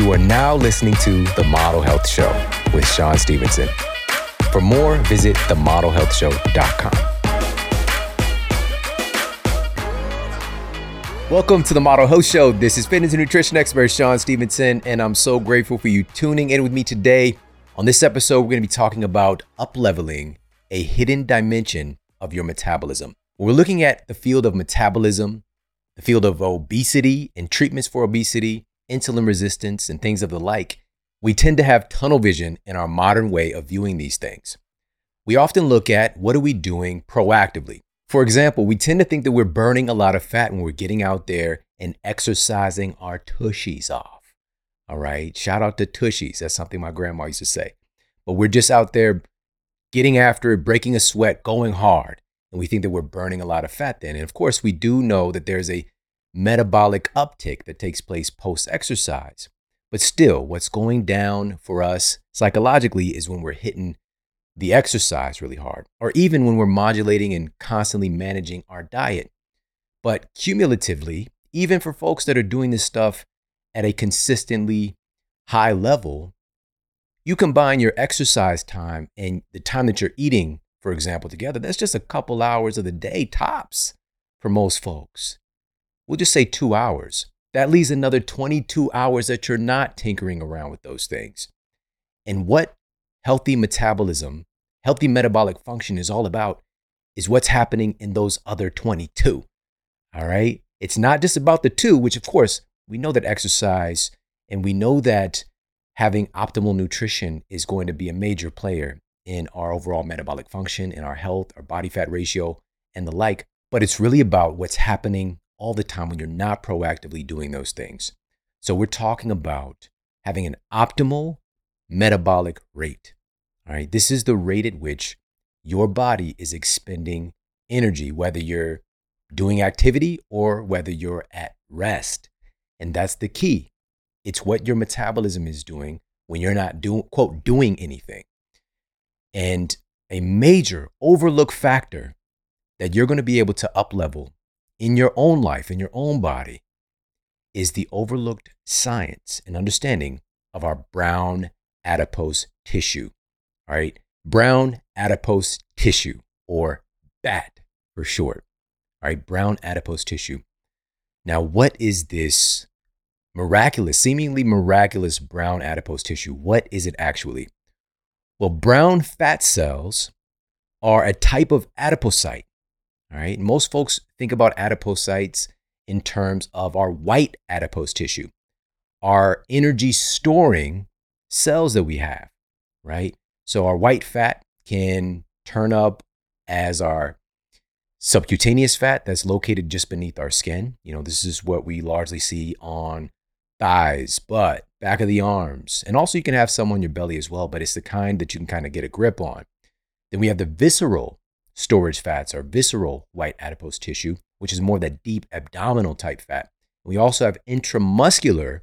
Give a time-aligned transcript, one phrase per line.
[0.00, 2.32] You are now listening to The Model Health Show
[2.72, 3.68] with Shawn Stevenson.
[4.50, 6.92] For more, visit themodelhealthshow.com.
[11.30, 12.50] Welcome to the Model Health Show.
[12.50, 16.48] This is fitness and nutrition expert Shawn Stevenson, and I'm so grateful for you tuning
[16.48, 17.36] in with me today.
[17.76, 20.36] On this episode, we're going to be talking about upleveling
[20.70, 23.16] a hidden dimension of your metabolism.
[23.36, 25.42] We're looking at the field of metabolism,
[25.96, 30.78] the field of obesity and treatments for obesity, insulin resistance, and things of the like.
[31.22, 34.58] We tend to have tunnel vision in our modern way of viewing these things.
[35.26, 37.80] We often look at what are we doing proactively.
[38.08, 40.72] For example, we tend to think that we're burning a lot of fat when we're
[40.72, 44.34] getting out there and exercising our tushies off.
[44.88, 45.36] All right.
[45.36, 46.38] Shout out to tushies.
[46.38, 47.74] That's something my grandma used to say.
[48.26, 49.22] But we're just out there
[49.92, 52.20] getting after it, breaking a sweat, going hard.
[52.50, 54.16] And we think that we're burning a lot of fat then.
[54.16, 55.86] And of course, we do know that there's a
[56.32, 59.48] metabolic uptick that takes place post exercise.
[59.90, 63.96] But still, what's going down for us psychologically is when we're hitting
[64.56, 69.30] the exercise really hard, or even when we're modulating and constantly managing our diet.
[70.02, 73.24] But cumulatively, even for folks that are doing this stuff
[73.74, 74.96] at a consistently
[75.48, 76.34] high level,
[77.24, 81.76] you combine your exercise time and the time that you're eating, for example, together, that's
[81.76, 83.94] just a couple hours of the day tops
[84.40, 85.38] for most folks.
[86.10, 87.26] We'll just say two hours.
[87.54, 91.46] That leaves another 22 hours that you're not tinkering around with those things.
[92.26, 92.74] And what
[93.22, 94.44] healthy metabolism,
[94.82, 96.62] healthy metabolic function is all about
[97.14, 99.44] is what's happening in those other 22.
[100.12, 100.60] All right.
[100.80, 104.10] It's not just about the two, which of course we know that exercise
[104.48, 105.44] and we know that
[105.94, 110.90] having optimal nutrition is going to be a major player in our overall metabolic function,
[110.90, 112.58] in our health, our body fat ratio,
[112.96, 113.46] and the like.
[113.70, 117.70] But it's really about what's happening all the time when you're not proactively doing those
[117.70, 118.12] things.
[118.60, 119.88] So we're talking about
[120.24, 121.36] having an optimal
[121.88, 123.14] metabolic rate.
[123.68, 123.90] All right.
[123.90, 125.18] This is the rate at which
[125.62, 127.34] your body is expending
[127.68, 128.80] energy, whether you're
[129.32, 132.30] doing activity or whether you're at rest.
[132.80, 133.70] And that's the key.
[134.24, 138.24] It's what your metabolism is doing when you're not doing, quote, doing anything.
[139.32, 139.76] And
[140.10, 142.16] a major overlooked factor
[142.78, 144.30] that you're going to be able to uplevel
[144.80, 146.62] in your own life, in your own body,
[147.52, 150.20] is the overlooked science and understanding
[150.54, 151.50] of our brown
[151.84, 153.10] adipose tissue.
[153.68, 153.98] All right.
[154.24, 156.82] Brown adipose tissue, or
[157.22, 157.60] BAT
[157.94, 158.44] for short.
[159.02, 159.24] All right.
[159.24, 160.40] Brown adipose tissue.
[161.24, 162.66] Now, what is this
[163.34, 166.32] miraculous, seemingly miraculous brown adipose tissue?
[166.34, 167.48] What is it actually?
[168.38, 170.10] Well, brown fat cells
[170.82, 172.44] are a type of adipocyte
[173.12, 173.38] all right.
[173.38, 175.48] Most folks think about adipocytes
[175.86, 178.28] in terms of our white adipose tissue,
[179.02, 180.86] our energy storing
[181.28, 182.28] cells that we have,
[182.84, 183.16] right?
[183.44, 186.02] So our white fat can turn up
[186.46, 187.16] as our
[187.98, 190.76] subcutaneous fat that's located just beneath our skin.
[190.84, 193.10] You know, this is what we largely see on
[193.58, 195.84] thighs, butt, back of the arms.
[195.86, 198.18] And also you can have some on your belly as well, but it's the kind
[198.18, 199.44] that you can kind of get a grip on.
[200.10, 201.19] Then we have the visceral
[201.60, 206.50] storage fats are visceral white adipose tissue, which is more that deep abdominal type fat.
[206.84, 208.60] We also have intramuscular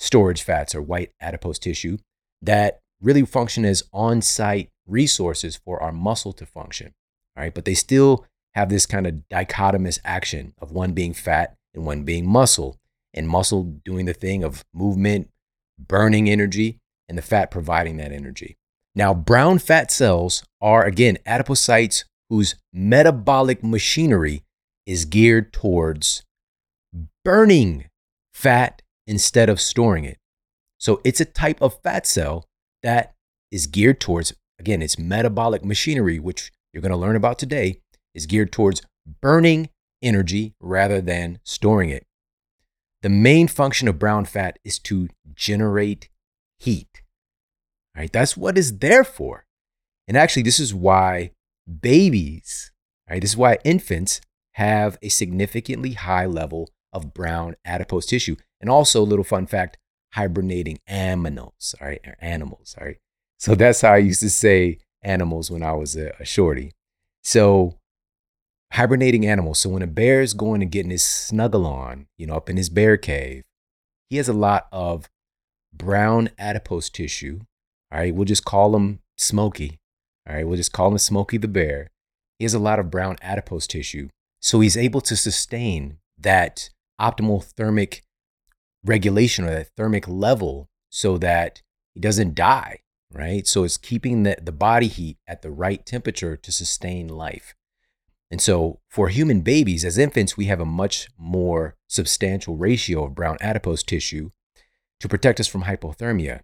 [0.00, 1.98] storage fats or white adipose tissue
[2.42, 6.92] that really function as on site resources for our muscle to function.
[7.36, 11.54] All right, but they still have this kind of dichotomous action of one being fat
[11.72, 12.76] and one being muscle,
[13.14, 15.30] and muscle doing the thing of movement,
[15.78, 18.57] burning energy, and the fat providing that energy.
[18.98, 24.42] Now, brown fat cells are, again, adipocytes whose metabolic machinery
[24.86, 26.24] is geared towards
[27.24, 27.84] burning
[28.34, 30.18] fat instead of storing it.
[30.78, 32.46] So it's a type of fat cell
[32.82, 33.14] that
[33.52, 37.80] is geared towards, again, its metabolic machinery, which you're going to learn about today,
[38.16, 38.82] is geared towards
[39.22, 39.68] burning
[40.02, 42.04] energy rather than storing it.
[43.02, 46.08] The main function of brown fat is to generate
[46.58, 47.02] heat.
[47.98, 48.12] Right?
[48.12, 49.44] That's what it's there for.
[50.06, 51.32] And actually, this is why
[51.68, 52.70] babies,
[53.10, 53.20] right?
[53.20, 54.20] This is why infants
[54.52, 58.36] have a significantly high level of brown adipose tissue.
[58.60, 59.78] And also, a little fun fact,
[60.12, 62.98] hibernating aminals, all right, or animals, all right.
[63.40, 66.72] So that's how I used to say animals when I was a, a shorty.
[67.24, 67.78] So
[68.72, 69.58] hibernating animals.
[69.58, 72.56] So when a bear is going and getting his snuggle on, you know, up in
[72.56, 73.42] his bear cave,
[74.08, 75.08] he has a lot of
[75.72, 77.40] brown adipose tissue
[77.90, 79.78] all right, we'll just call him Smokey.
[80.28, 81.90] All right, we'll just call him Smokey the Bear.
[82.38, 84.08] He has a lot of brown adipose tissue.
[84.40, 86.70] So he's able to sustain that
[87.00, 88.02] optimal thermic
[88.84, 91.62] regulation or that thermic level so that
[91.94, 92.80] he doesn't die,
[93.12, 93.46] right?
[93.46, 97.54] So it's keeping the, the body heat at the right temperature to sustain life.
[98.30, 103.14] And so for human babies, as infants, we have a much more substantial ratio of
[103.14, 104.30] brown adipose tissue
[105.00, 106.40] to protect us from hypothermia.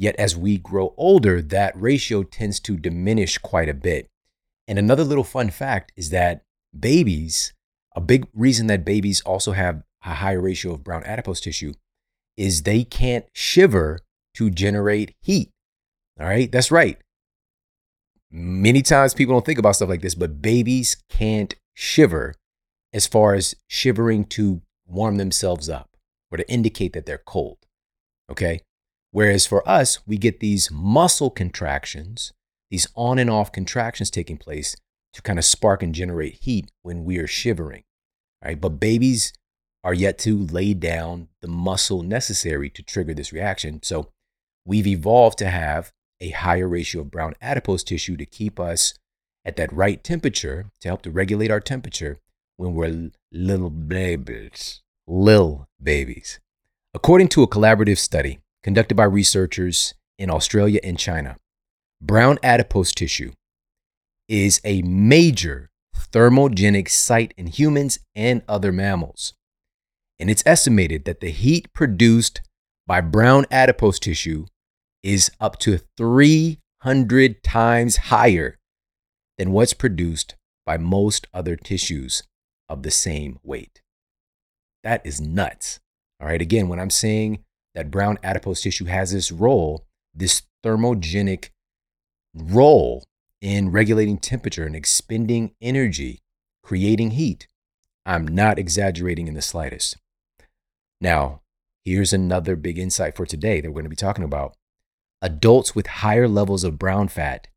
[0.00, 4.08] Yet as we grow older, that ratio tends to diminish quite a bit.
[4.66, 6.40] And another little fun fact is that
[6.76, 7.52] babies,
[7.94, 11.74] a big reason that babies also have a higher ratio of brown adipose tissue
[12.38, 13.98] is they can't shiver
[14.36, 15.50] to generate heat.
[16.18, 16.96] All right, that's right.
[18.30, 22.34] Many times people don't think about stuff like this, but babies can't shiver
[22.94, 25.90] as far as shivering to warm themselves up
[26.30, 27.58] or to indicate that they're cold.
[28.30, 28.62] Okay.
[29.12, 32.32] Whereas for us, we get these muscle contractions,
[32.70, 34.76] these on and off contractions taking place
[35.14, 37.82] to kind of spark and generate heat when we are shivering.
[38.42, 38.60] Right.
[38.60, 39.32] But babies
[39.82, 43.82] are yet to lay down the muscle necessary to trigger this reaction.
[43.82, 44.10] So
[44.64, 48.94] we've evolved to have a higher ratio of brown adipose tissue to keep us
[49.44, 52.18] at that right temperature to help to regulate our temperature
[52.56, 54.82] when we're little babies.
[55.06, 56.38] Lil babies.
[56.94, 61.36] According to a collaborative study conducted by researchers in Australia and China,
[62.00, 63.32] brown adipose tissue
[64.28, 69.34] is a major thermogenic site in humans and other mammals.
[70.18, 72.42] And it's estimated that the heat produced
[72.86, 74.46] by brown adipose tissue
[75.02, 78.58] is up to 300 times higher
[79.38, 80.34] than what's produced
[80.66, 82.22] by most other tissues
[82.68, 83.82] of the same weight.
[84.84, 85.80] That is nuts.
[86.20, 86.42] All right.
[86.42, 87.42] Again, when I'm saying
[87.74, 91.50] that brown adipose tissue has this role, this thermogenic
[92.34, 93.04] role
[93.40, 96.20] in regulating temperature and expending energy,
[96.62, 97.46] creating heat,
[98.04, 99.96] I'm not exaggerating in the slightest.
[101.00, 101.42] Now,
[101.84, 104.54] here's another big insight for today that we're going to be talking about
[105.22, 107.48] adults with higher levels of brown fat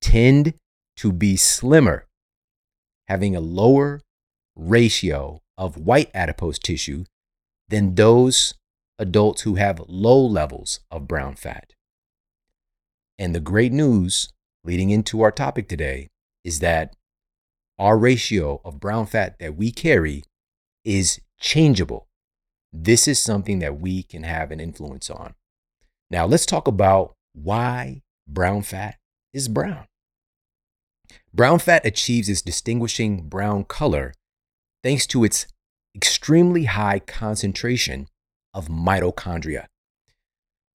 [0.00, 0.54] tend
[0.96, 2.06] to be slimmer,
[3.08, 4.00] having a lower
[4.54, 7.04] ratio of white adipose tissue
[7.68, 8.54] than those
[8.98, 11.72] adults who have low levels of brown fat.
[13.18, 14.28] And the great news
[14.64, 16.08] leading into our topic today
[16.44, 16.94] is that
[17.78, 20.24] our ratio of brown fat that we carry
[20.84, 22.08] is changeable.
[22.72, 25.34] This is something that we can have an influence on.
[26.10, 28.96] Now, let's talk about why brown fat
[29.32, 29.86] is brown.
[31.34, 34.14] Brown fat achieves its distinguishing brown color
[34.82, 35.46] thanks to its
[35.94, 38.08] extremely high concentration
[38.56, 39.66] of mitochondria.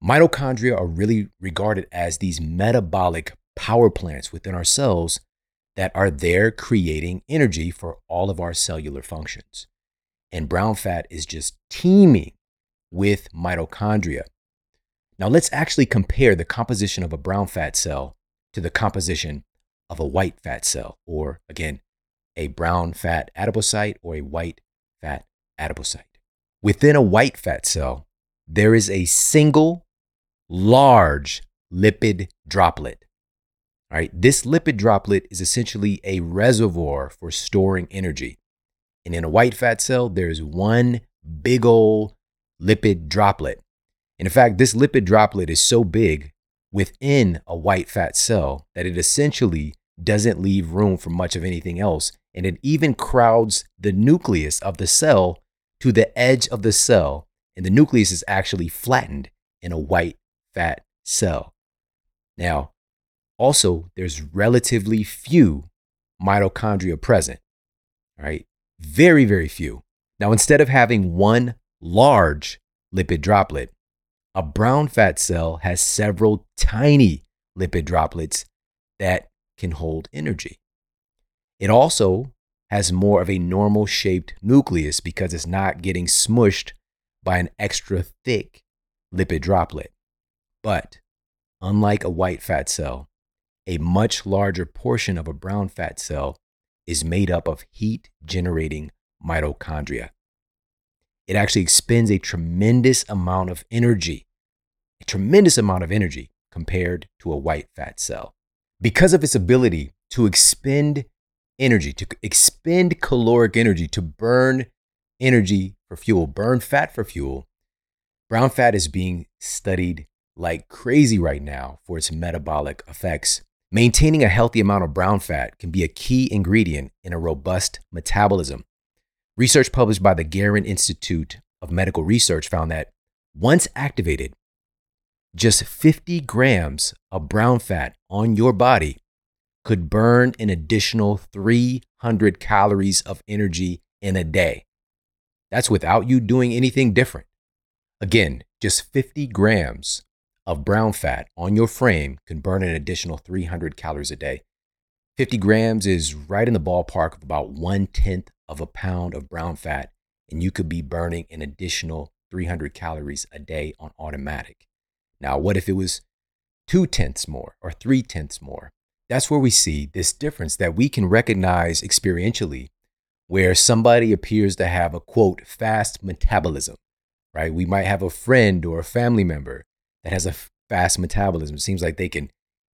[0.04, 5.20] Mitochondria are really regarded as these metabolic power plants within our cells
[5.76, 9.66] that are there creating energy for all of our cellular functions.
[10.30, 12.32] And brown fat is just teeming
[12.90, 14.24] with mitochondria.
[15.18, 18.14] Now let's actually compare the composition of a brown fat cell
[18.52, 19.44] to the composition
[19.88, 21.80] of a white fat cell, or again,
[22.36, 24.60] a brown fat adipocyte or a white
[25.00, 25.24] fat
[25.58, 26.09] adipocyte.
[26.62, 28.06] Within a white fat cell,
[28.46, 29.86] there is a single
[30.48, 31.42] large
[31.72, 33.04] lipid droplet.
[33.90, 38.38] All right, this lipid droplet is essentially a reservoir for storing energy.
[39.06, 41.00] And in a white fat cell, there's one
[41.42, 42.14] big old
[42.62, 43.60] lipid droplet.
[44.18, 46.30] And in fact, this lipid droplet is so big
[46.70, 51.80] within a white fat cell that it essentially doesn't leave room for much of anything
[51.80, 52.12] else.
[52.34, 55.38] And it even crowds the nucleus of the cell
[55.80, 57.26] to the edge of the cell.
[57.56, 60.16] And the nucleus is actually flattened in a white
[60.54, 61.54] fat cell.
[62.38, 62.72] Now,
[63.38, 65.70] also, there's relatively few
[66.22, 67.40] mitochondria present,
[68.18, 68.46] right?
[68.78, 69.82] Very, very few.
[70.18, 72.60] Now, instead of having one large
[72.94, 73.70] lipid droplet,
[74.34, 77.24] a brown fat cell has several tiny
[77.58, 78.44] lipid droplets
[78.98, 80.58] that can hold energy.
[81.58, 82.32] It also
[82.70, 86.72] has more of a normal shaped nucleus because it's not getting smushed
[87.22, 88.62] by an extra thick
[89.14, 89.92] lipid droplet.
[90.62, 90.98] But
[91.60, 93.08] unlike a white fat cell,
[93.66, 96.36] a much larger portion of a brown fat cell
[96.86, 98.90] is made up of heat generating
[99.24, 100.10] mitochondria
[101.30, 104.26] it actually expends a tremendous amount of energy,
[105.00, 108.34] a tremendous amount of energy compared to a white fat cell.
[108.80, 111.04] Because of its ability to expend
[111.60, 114.66] energy, to expend caloric energy, to burn
[115.20, 117.46] energy for fuel, burn fat for fuel,
[118.28, 123.42] brown fat is being studied like crazy right now for its metabolic effects.
[123.70, 127.78] Maintaining a healthy amount of brown fat can be a key ingredient in a robust
[127.92, 128.64] metabolism.
[129.36, 132.90] Research published by the Garvan Institute of medical research found that
[133.36, 134.32] once activated,
[135.36, 138.96] just 50 grams of brown fat on your body
[139.64, 144.64] could burn an additional 300 calories of energy in a day.
[145.50, 147.26] That's without you doing anything different.
[148.00, 150.02] Again, just 50 grams
[150.46, 154.42] of brown fat on your frame can burn an additional 300 calories a day.
[155.18, 159.28] 50 grams is right in the ballpark of about one tenth of a pound of
[159.28, 159.92] brown fat,
[160.30, 164.66] and you could be burning an additional 300 calories a day on automatic.
[165.20, 166.00] Now, what if it was
[166.66, 168.70] two tenths more or three tenths more?
[169.10, 172.68] That's where we see this difference that we can recognize experientially,
[173.26, 176.76] where somebody appears to have a quote, fast metabolism,
[177.34, 177.52] right?
[177.52, 179.64] We might have a friend or a family member
[180.04, 180.34] that has a
[180.68, 181.56] fast metabolism.
[181.56, 182.30] It seems like they can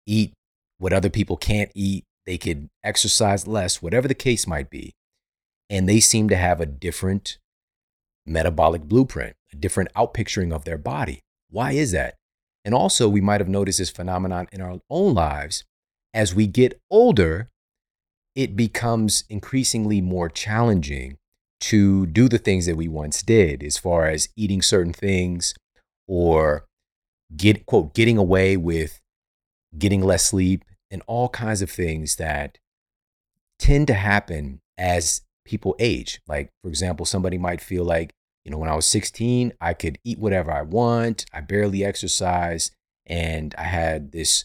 [0.07, 0.33] eat
[0.79, 4.93] what other people can't eat, they could exercise less, whatever the case might be.
[5.71, 7.39] And they seem to have a different
[8.27, 11.21] metabolic blueprint, a different outpicturing of their body.
[11.49, 12.17] Why is that?
[12.65, 15.63] And also, we might have noticed this phenomenon in our own lives.
[16.15, 17.51] As we get older,
[18.35, 21.19] it becomes increasingly more challenging
[21.61, 25.55] to do the things that we once did, as far as eating certain things
[26.07, 26.65] or
[27.37, 29.01] get quote getting away with
[29.77, 32.59] getting less sleep and all kinds of things that
[33.59, 36.21] tend to happen as people age.
[36.29, 38.13] Like, for example, somebody might feel like,
[38.45, 42.71] you know, when I was 16, I could eat whatever I want, I barely exercise,
[43.07, 44.45] and I had this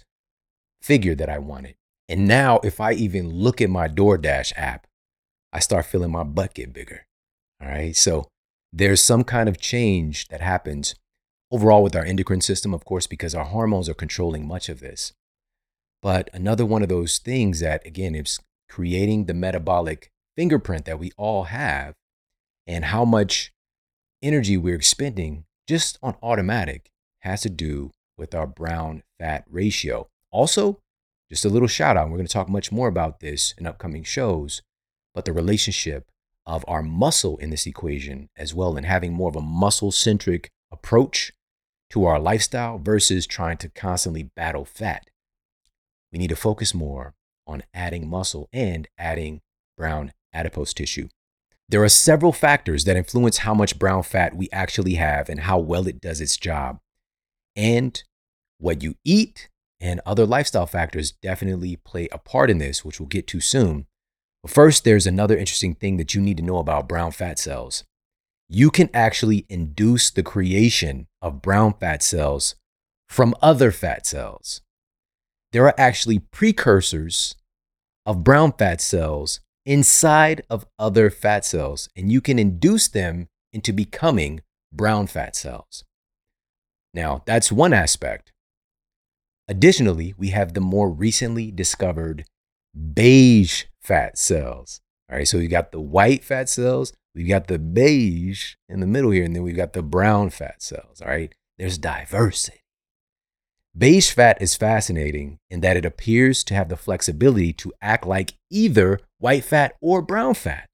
[0.82, 1.76] figure that I wanted.
[2.08, 4.88] And now, if I even look at my DoorDash app,
[5.54, 7.06] I start feeling my butt get bigger.
[7.62, 7.96] All right.
[7.96, 8.28] So
[8.72, 10.96] there's some kind of change that happens
[11.52, 15.14] overall with our endocrine system, of course, because our hormones are controlling much of this.
[16.02, 21.12] But another one of those things that, again, is creating the metabolic fingerprint that we
[21.18, 21.96] all have
[22.66, 23.52] and how much
[24.22, 26.90] energy we're expending just on automatic
[27.22, 30.08] has to do with our brown fat ratio.
[30.32, 30.80] Also,
[31.30, 34.04] just a little shout out, we're going to talk much more about this in upcoming
[34.04, 34.62] shows,
[35.14, 36.10] but the relationship
[36.46, 40.50] of our muscle in this equation as well, and having more of a muscle centric
[40.72, 41.32] approach
[41.92, 45.10] to our lifestyle versus trying to constantly battle fat.
[46.12, 47.14] We need to focus more
[47.46, 49.42] on adding muscle and adding
[49.78, 51.10] brown adipose tissue.
[51.68, 55.60] There are several factors that influence how much brown fat we actually have and how
[55.60, 56.80] well it does its job.
[57.56, 58.02] And
[58.58, 63.08] what you eat and other lifestyle factors definitely play a part in this, which we'll
[63.08, 63.86] get to soon.
[64.44, 67.84] But first, there's another interesting thing that you need to know about brown fat cells
[68.50, 72.56] you can actually induce the creation of brown fat cells
[73.08, 74.62] from other fat cells.
[75.52, 77.36] There are actually precursors
[78.06, 83.72] of brown fat cells inside of other fat cells, and you can induce them into
[83.72, 84.42] becoming
[84.74, 85.84] brown fat cells.
[86.94, 88.32] Now, that's one aspect.
[89.50, 92.24] Additionally, we have the more recently discovered
[92.94, 94.80] beige fat cells.
[95.12, 98.88] All right, so you got the white fat cells We've got the beige in the
[98.88, 101.02] middle here, and then we've got the brown fat cells.
[101.02, 101.34] All right.
[101.58, 102.60] There's diversity.
[103.78, 108.36] Beige fat is fascinating in that it appears to have the flexibility to act like
[108.50, 110.70] either white fat or brown fat,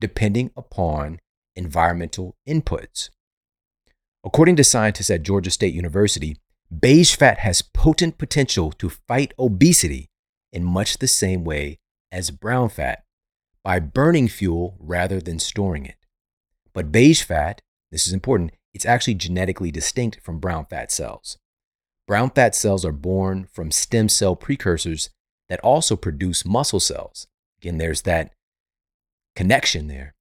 [0.00, 1.20] depending upon
[1.54, 3.10] environmental inputs.
[4.24, 6.36] According to scientists at Georgia State University,
[6.76, 10.10] beige fat has potent potential to fight obesity
[10.52, 11.78] in much the same way
[12.12, 13.04] as brown fat
[13.62, 15.96] by burning fuel rather than storing it.
[16.72, 17.60] But beige fat,
[17.90, 21.38] this is important, it's actually genetically distinct from brown fat cells.
[22.06, 25.10] Brown fat cells are born from stem cell precursors
[25.48, 27.26] that also produce muscle cells.
[27.60, 28.32] Again, there's that
[29.34, 30.14] connection there.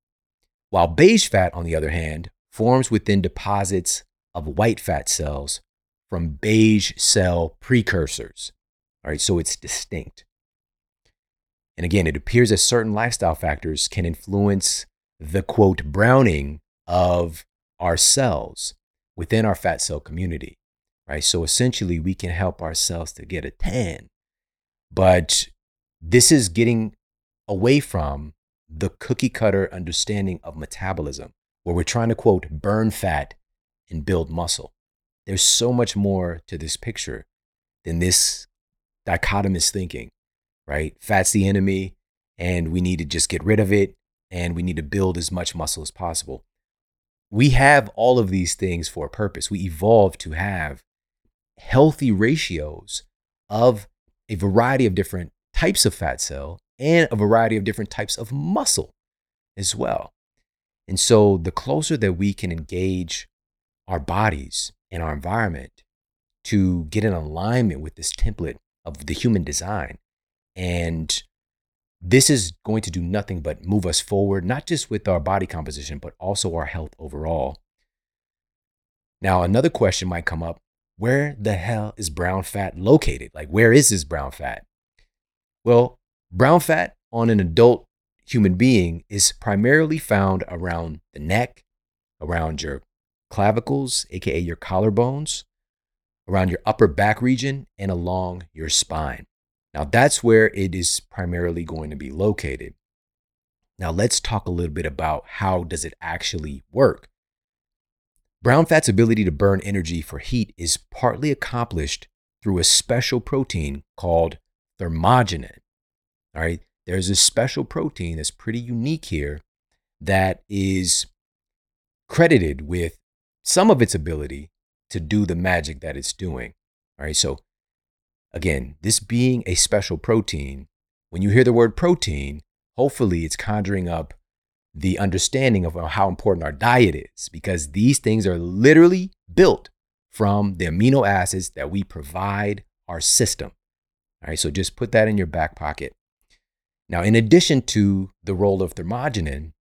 [0.70, 5.62] While beige fat, on the other hand, forms within deposits of white fat cells
[6.10, 8.52] from beige cell precursors.
[9.04, 10.26] All right, so it's distinct.
[11.78, 14.86] And again, it appears that certain lifestyle factors can influence
[15.20, 17.46] the quote browning of
[17.80, 18.74] our cells
[19.16, 20.58] within our fat cell community,
[21.08, 21.24] right?
[21.24, 24.08] So essentially, we can help ourselves to get a tan.
[24.92, 25.50] But
[26.02, 26.96] this is getting
[27.48, 28.34] away from
[28.70, 31.32] the cookie cutter understanding of metabolism,
[31.64, 33.36] where we're trying to quote burn fat
[33.90, 34.74] and build muscle.
[35.28, 37.26] There's so much more to this picture
[37.86, 38.48] than this
[39.08, 40.10] dichotomous thinking
[40.68, 40.96] right?
[41.00, 41.96] Fat's the enemy,
[42.38, 43.96] and we need to just get rid of it,
[44.30, 46.44] and we need to build as much muscle as possible.
[47.32, 49.50] We have all of these things for a purpose.
[49.50, 50.82] We evolved to have
[51.58, 53.04] healthy ratios
[53.50, 53.88] of
[54.30, 58.32] a variety of different types of fat cell and a variety of different types of
[58.32, 58.92] muscle
[59.58, 60.12] as well.
[60.88, 63.28] And so the closer that we can engage
[63.88, 65.84] our bodies and our environment
[66.46, 69.98] to get in alignment with this template of the human design.
[70.56, 71.22] And
[72.02, 75.46] this is going to do nothing but move us forward, not just with our body
[75.46, 77.58] composition, but also our health overall.
[79.22, 80.60] Now, another question might come up
[80.98, 83.32] where the hell is brown fat located?
[83.34, 84.66] Like, where is this brown fat?
[85.64, 86.00] Well,
[86.32, 87.86] brown fat on an adult
[88.26, 91.64] human being is primarily found around the neck,
[92.22, 92.82] around your
[93.30, 95.44] clavicles, aka your collarbones,
[96.28, 99.26] around your upper back region, and along your spine.
[99.74, 102.74] Now, that's where it is primarily going to be located.
[103.80, 107.10] Now, let's talk a little bit about how does it actually work.
[108.42, 112.08] Brown fat's ability to burn energy for heat is partly accomplished
[112.42, 114.38] through a special protein called
[114.80, 115.60] thermogenin.
[116.36, 119.42] All right, there's a special protein that's pretty unique here
[120.00, 121.08] that is
[122.08, 122.98] credited with
[123.48, 124.50] some of its ability
[124.90, 126.54] to do the magic that it's doing.
[127.00, 127.40] All right, so
[128.34, 130.68] again, this being a special protein,
[131.12, 132.42] when you hear the word protein,
[132.76, 134.14] hopefully it's conjuring up
[134.74, 139.70] the understanding of how important our diet is because these things are literally built
[140.12, 143.52] from the amino acids that we provide our system.
[144.24, 145.94] All right, so just put that in your back pocket.
[146.90, 149.54] Now, in addition to the role of thermogenin,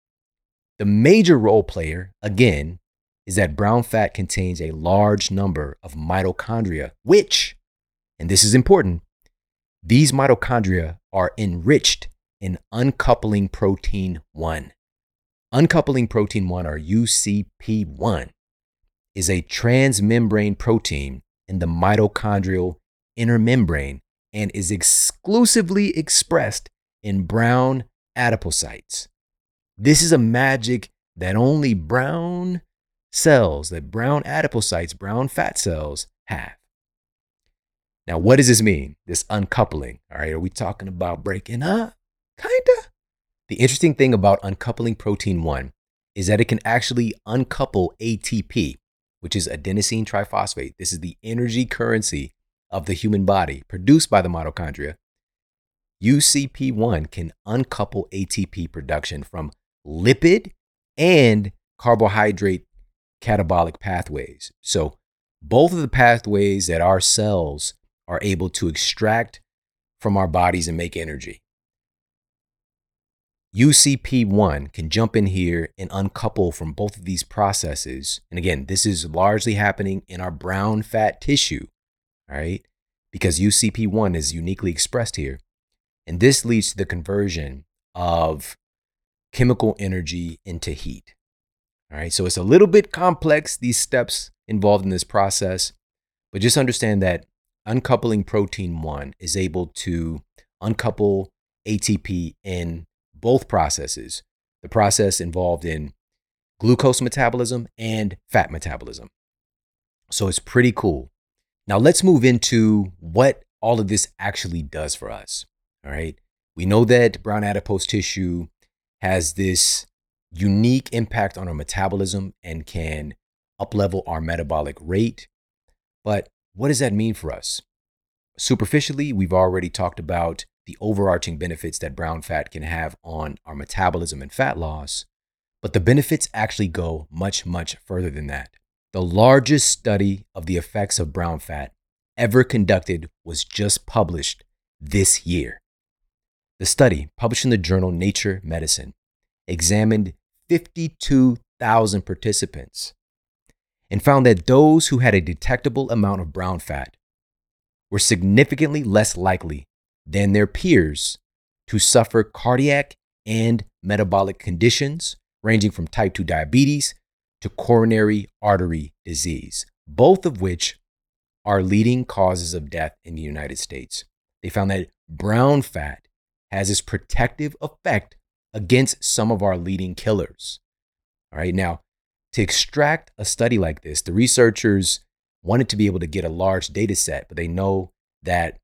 [0.79, 2.79] the major role player, again,
[3.27, 7.57] is that brown fat contains a large number of mitochondria, which,
[8.19, 9.03] and this is important,
[9.83, 12.09] these mitochondria are enriched
[12.41, 14.73] in uncoupling protein 1.
[15.53, 18.31] Uncoupling protein 1, or UCP1,
[19.15, 22.77] is a transmembrane protein in the mitochondrial
[23.17, 24.01] inner membrane
[24.33, 26.69] and is exclusively expressed
[27.03, 27.85] in brown
[28.19, 29.07] adipocytes.
[29.79, 32.63] This is a magic that only brown
[33.15, 36.57] cells, that brown adipocytes, brown fat cells have.
[38.07, 38.97] Now, what does this mean?
[39.07, 40.01] This uncoupling.
[40.13, 41.95] All right, are we talking about breaking up?
[42.39, 42.89] Kinda.
[43.49, 45.73] The interesting thing about uncoupling protein 1
[46.15, 48.77] is that it can actually uncouple ATP,
[49.21, 50.75] which is adenosine triphosphate.
[50.79, 52.33] This is the energy currency
[52.71, 54.97] of the human body produced by the mitochondria.
[56.03, 59.51] UCP1 can uncouple ATP production from
[59.87, 60.51] lipid
[60.99, 62.67] and carbohydrate
[63.25, 64.53] catabolic pathways.
[64.61, 64.95] So,
[65.43, 67.75] both of the pathways that our cells
[68.07, 69.41] are able to extract
[70.01, 71.41] from our bodies and make energy.
[73.57, 78.21] UCP1 can jump in here and uncouple from both of these processes.
[78.31, 81.69] And again, this is largely happening in our brown fat tissue,
[82.29, 82.67] all right?
[83.13, 85.39] Because UCP1 is uniquely expressed here.
[86.07, 88.57] And this leads to the conversion of
[89.33, 91.15] chemical energy into heat.
[91.93, 95.73] All right, so it's a little bit complex, these steps involved in this process,
[96.33, 97.27] but just understand that
[97.67, 100.23] uncoupling protein 1 is able to
[100.61, 101.31] uncouple
[101.67, 104.23] ATP in both processes
[104.65, 105.93] the process involved in
[106.59, 109.11] glucose metabolism and fat metabolism.
[110.11, 111.11] So it's pretty cool.
[111.67, 115.45] Now let's move into what all of this actually does for us.
[115.85, 116.19] All right.
[116.57, 118.47] We know that brown adipose tissue
[119.03, 119.85] has this
[120.35, 123.15] unique impact on our metabolism and can
[123.61, 125.29] uplevel our metabolic rate.
[126.05, 127.63] But what does that mean for us?
[128.37, 133.55] Superficially, we've already talked about the overarching benefits that brown fat can have on our
[133.55, 135.05] metabolism and fat loss,
[135.63, 138.51] but the benefits actually go much, much further than that.
[138.93, 141.73] The largest study of the effects of brown fat
[142.17, 144.45] ever conducted was just published
[144.81, 145.61] this year.
[146.59, 148.95] The study, published in the journal Nature Medicine,
[149.47, 150.15] examined
[150.49, 152.93] 52,000 participants
[153.91, 156.97] and found that those who had a detectable amount of brown fat
[157.91, 159.65] were significantly less likely
[160.07, 161.19] than their peers
[161.67, 162.95] to suffer cardiac
[163.27, 166.95] and metabolic conditions ranging from type 2 diabetes
[167.41, 170.79] to coronary artery disease, both of which
[171.45, 174.05] are leading causes of death in the United States.
[174.43, 176.09] They found that brown fat
[176.51, 178.17] has this protective effect
[178.55, 180.61] against some of our leading killers.
[181.33, 181.81] All right, now
[182.33, 185.01] to extract a study like this, the researchers
[185.43, 187.91] wanted to be able to get a large data set, but they know
[188.23, 188.59] that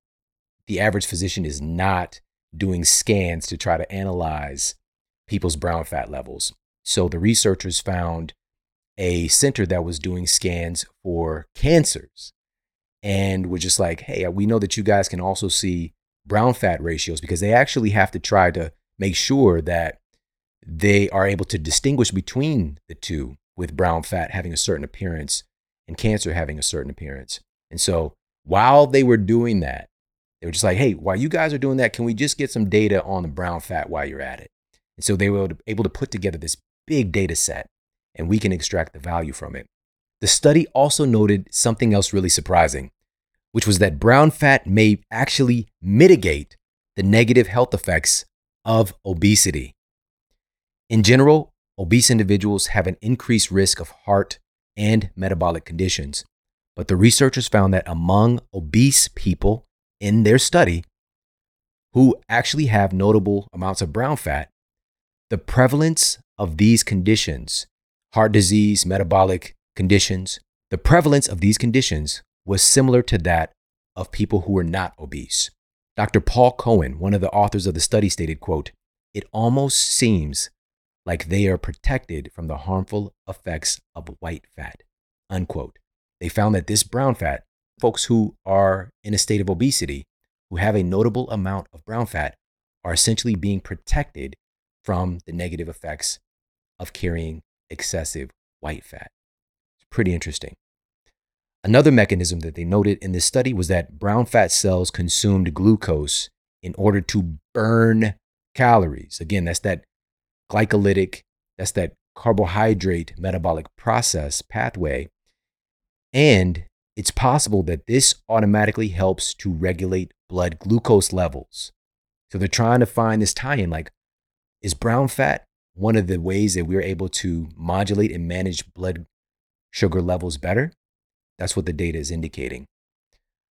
[0.67, 2.21] the average physician is not
[2.57, 4.75] doing scans to try to analyze
[5.29, 6.53] people's brown fat levels.
[6.85, 8.33] So the researchers found
[8.99, 12.33] a center that was doing scans for cancers
[13.03, 15.93] and were just like, hey, we know that you guys can also see
[16.27, 19.99] brown fat ratios because they actually have to try to make sure that
[20.65, 25.43] they are able to distinguish between the two, with brown fat having a certain appearance
[25.87, 27.41] and cancer having a certain appearance.
[27.71, 29.89] And so while they were doing that,
[30.41, 32.51] they were just like, hey, while you guys are doing that, can we just get
[32.51, 34.51] some data on the brown fat while you're at it?
[34.97, 37.67] And so they were able to put together this big data set
[38.15, 39.67] and we can extract the value from it.
[40.21, 42.91] The study also noted something else really surprising,
[43.53, 46.57] which was that brown fat may actually mitigate
[46.97, 48.25] the negative health effects
[48.71, 49.75] of obesity.
[50.89, 54.39] In general, obese individuals have an increased risk of heart
[54.77, 56.25] and metabolic conditions.
[56.77, 59.67] But the researchers found that among obese people
[60.01, 60.85] in their study
[61.95, 64.51] who actually have notable amounts of brown fat,
[65.31, 67.67] the prevalence of these conditions,
[68.15, 70.39] heart disease, metabolic conditions,
[70.71, 73.51] the prevalence of these conditions was similar to that
[73.97, 75.51] of people who were not obese.
[75.97, 76.21] Dr.
[76.21, 78.71] Paul Cohen, one of the authors of the study, stated, quote,
[79.13, 80.51] It almost seems
[81.05, 84.83] like they are protected from the harmful effects of white fat,
[85.29, 85.79] unquote.
[86.21, 87.45] They found that this brown fat,
[87.81, 90.05] folks who are in a state of obesity,
[90.51, 92.35] who have a notable amount of brown fat,
[92.85, 94.37] are essentially being protected
[94.85, 96.19] from the negative effects
[96.79, 99.11] of carrying excessive white fat.
[99.79, 100.55] It's pretty interesting.
[101.63, 106.31] Another mechanism that they noted in this study was that brown fat cells consumed glucose
[106.63, 108.15] in order to burn
[108.55, 109.21] calories.
[109.21, 109.85] Again, that's that
[110.51, 111.21] glycolytic,
[111.59, 115.09] that's that carbohydrate metabolic process pathway.
[116.13, 116.65] And
[116.97, 121.73] it's possible that this automatically helps to regulate blood glucose levels.
[122.33, 123.91] So they're trying to find this tie in like,
[124.63, 125.45] is brown fat
[125.75, 129.07] one of the ways that we're able to modulate and manage blood
[129.71, 130.73] sugar levels better?
[131.41, 132.67] That's what the data is indicating.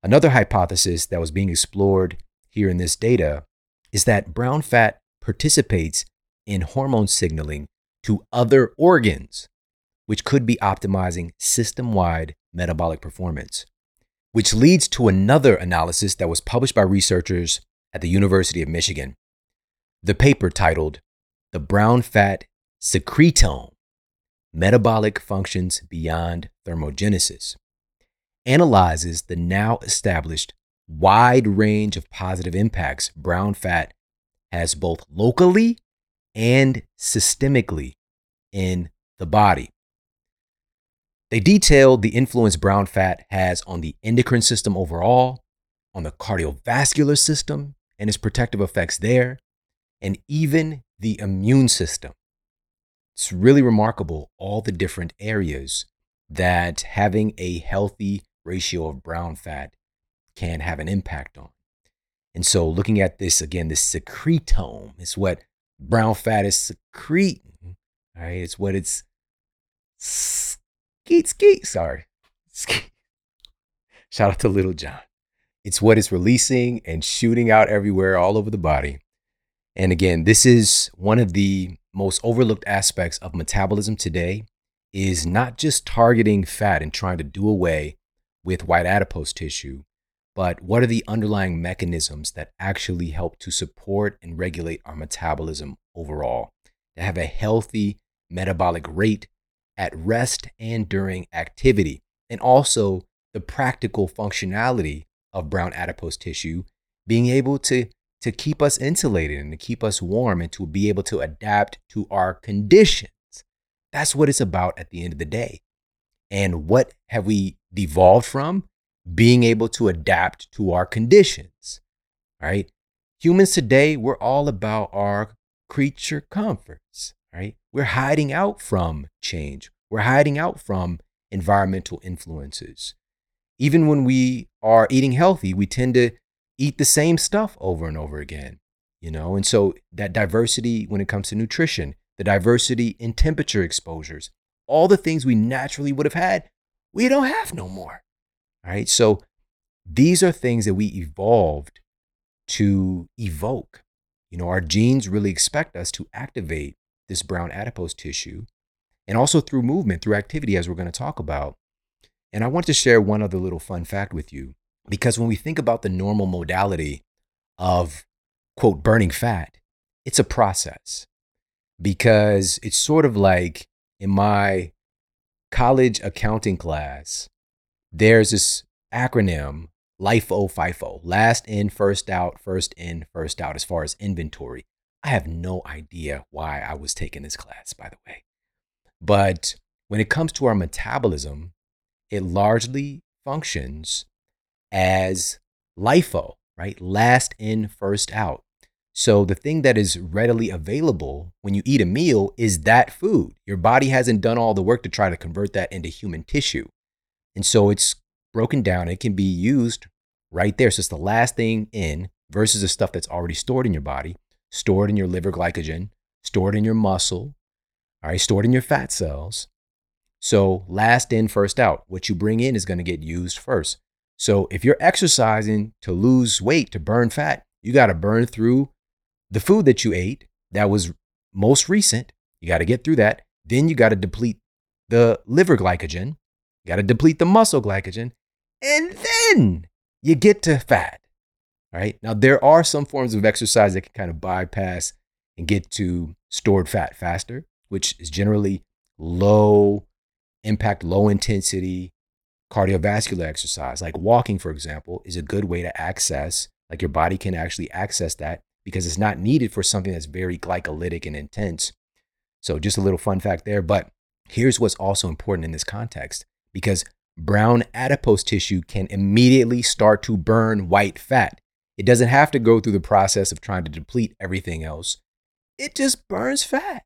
[0.04, 2.18] Another hypothesis that was being explored
[2.50, 3.46] here in this data
[3.94, 6.06] is that brown fat participates
[6.46, 7.66] in hormone signaling
[8.04, 9.48] to other organs,
[10.06, 13.66] which could be optimizing system wide metabolic performance,
[14.34, 17.62] which leads to another analysis that was published by researchers
[17.94, 19.16] at the University of Michigan.
[20.04, 21.00] The paper titled
[21.54, 22.44] The Brown Fat
[22.82, 23.72] Secretome
[24.54, 27.56] Metabolic Functions Beyond Thermogenesis
[28.48, 30.54] analyzes the now established
[30.88, 33.94] wide range of positive impacts brown fat
[34.52, 35.78] has both locally
[36.34, 37.94] and systemically
[38.52, 39.70] in the body.
[41.30, 45.44] They detailed the influence brown fat has on the endocrine system overall,
[45.94, 49.40] on the cardiovascular system and its protective effects there,
[50.02, 52.14] and even the immune system.
[53.16, 55.86] It's really remarkable all the different areas
[56.30, 59.74] that having a healthy ratio of brown fat
[60.36, 61.50] can have an impact on.
[62.34, 65.42] And so, looking at this again, this secretome is what
[65.80, 67.76] brown fat is secreting.
[68.16, 68.38] Right?
[68.42, 69.04] It's what it's
[69.98, 71.68] skeet skeet.
[71.68, 72.06] Sorry.
[72.52, 72.92] Skeet.
[74.10, 75.00] Shout out to Lil Jon.
[75.64, 79.00] It's what it's releasing and shooting out everywhere, all over the body.
[79.76, 84.46] And again, this is one of the most overlooked aspects of metabolism today
[84.94, 87.97] is not just targeting fat and trying to do away
[88.48, 89.84] with white adipose tissue,
[90.34, 95.76] but what are the underlying mechanisms that actually help to support and regulate our metabolism
[95.94, 96.52] overall?
[96.96, 97.98] To have a healthy
[98.30, 99.28] metabolic rate
[99.76, 106.64] at rest and during activity, and also the practical functionality of brown adipose tissue
[107.06, 107.88] being able to,
[108.22, 111.80] to keep us insulated and to keep us warm and to be able to adapt
[111.90, 113.12] to our conditions.
[113.92, 115.60] That's what it's about at the end of the day.
[116.32, 118.64] And what have we devolved from?
[119.14, 121.82] being able to adapt to our conditions,
[122.42, 122.70] right?
[123.22, 125.32] Humans today, we're all about our
[125.70, 127.56] creature comforts, right?
[127.72, 129.72] We're hiding out from change.
[129.90, 131.00] We're hiding out from
[131.32, 132.96] environmental influences.
[133.60, 136.12] Even when we are eating healthy, we tend to
[136.58, 138.60] eat the same stuff over and over again,
[139.02, 139.36] you know?
[139.36, 144.30] And so that diversity when it comes to nutrition, the diversity in temperature exposures,
[144.68, 146.50] all the things we naturally would have had,
[146.98, 148.02] we don't have no more.
[148.66, 148.90] All right.
[148.90, 149.22] So
[149.86, 151.80] these are things that we evolved
[152.48, 153.84] to evoke.
[154.32, 156.76] You know, our genes really expect us to activate
[157.08, 158.46] this brown adipose tissue
[159.08, 161.56] and also through movement, through activity, as we're going to talk about.
[162.34, 164.56] And I want to share one other little fun fact with you
[164.90, 167.04] because when we think about the normal modality
[167.60, 168.08] of,
[168.58, 169.60] quote, burning fat,
[170.04, 171.06] it's a process
[171.80, 173.68] because it's sort of like
[174.00, 174.72] in my
[175.52, 177.30] college accounting class,
[177.92, 179.68] there's this acronym
[180.00, 184.66] LIFO FIFO, last in, first out, first in, first out, as far as inventory.
[185.04, 188.24] I have no idea why I was taking this class, by the way.
[189.02, 189.56] But
[189.88, 191.54] when it comes to our metabolism,
[192.12, 194.06] it largely functions
[194.72, 195.40] as
[195.80, 196.80] LIFO, right?
[196.80, 198.44] Last in, first out.
[199.00, 203.36] So the thing that is readily available when you eat a meal is that food.
[203.46, 206.68] Your body hasn't done all the work to try to convert that into human tissue.
[207.36, 207.98] And so it's
[208.34, 208.88] broken down.
[208.88, 209.86] It can be used
[210.32, 210.72] right there.
[210.72, 214.16] So it's the last thing in versus the stuff that's already stored in your body,
[214.50, 215.90] stored in your liver glycogen,
[216.24, 217.36] stored in your muscle,
[218.04, 219.48] all right, stored in your fat cells.
[220.20, 221.84] So last in, first out.
[221.88, 223.78] What you bring in is going to get used first.
[224.18, 228.70] So if you're exercising to lose weight, to burn fat, you got to burn through
[229.30, 230.94] the food that you ate that was
[231.34, 232.12] most recent.
[232.42, 233.22] You got to get through that.
[233.46, 234.38] Then you got to deplete
[234.90, 236.16] the liver glycogen.
[236.64, 238.12] You got to deplete the muscle glycogen.
[238.62, 238.98] And
[239.32, 239.68] then
[240.02, 241.02] you get to fat.
[241.74, 241.98] All right.
[242.02, 244.94] Now, there are some forms of exercise that can kind of bypass
[245.38, 248.64] and get to stored fat faster, which is generally
[248.98, 249.86] low
[250.44, 251.92] impact, low intensity
[252.52, 253.82] cardiovascular exercise.
[253.82, 257.70] Like walking, for example, is a good way to access, like your body can actually
[257.72, 261.72] access that because it's not needed for something that's very glycolytic and intense.
[262.42, 263.62] So, just a little fun fact there.
[263.62, 263.92] But
[264.28, 266.84] here's what's also important in this context because
[267.18, 271.40] brown adipose tissue can immediately start to burn white fat.
[271.78, 274.98] It doesn't have to go through the process of trying to deplete everything else,
[275.58, 276.84] it just burns fat.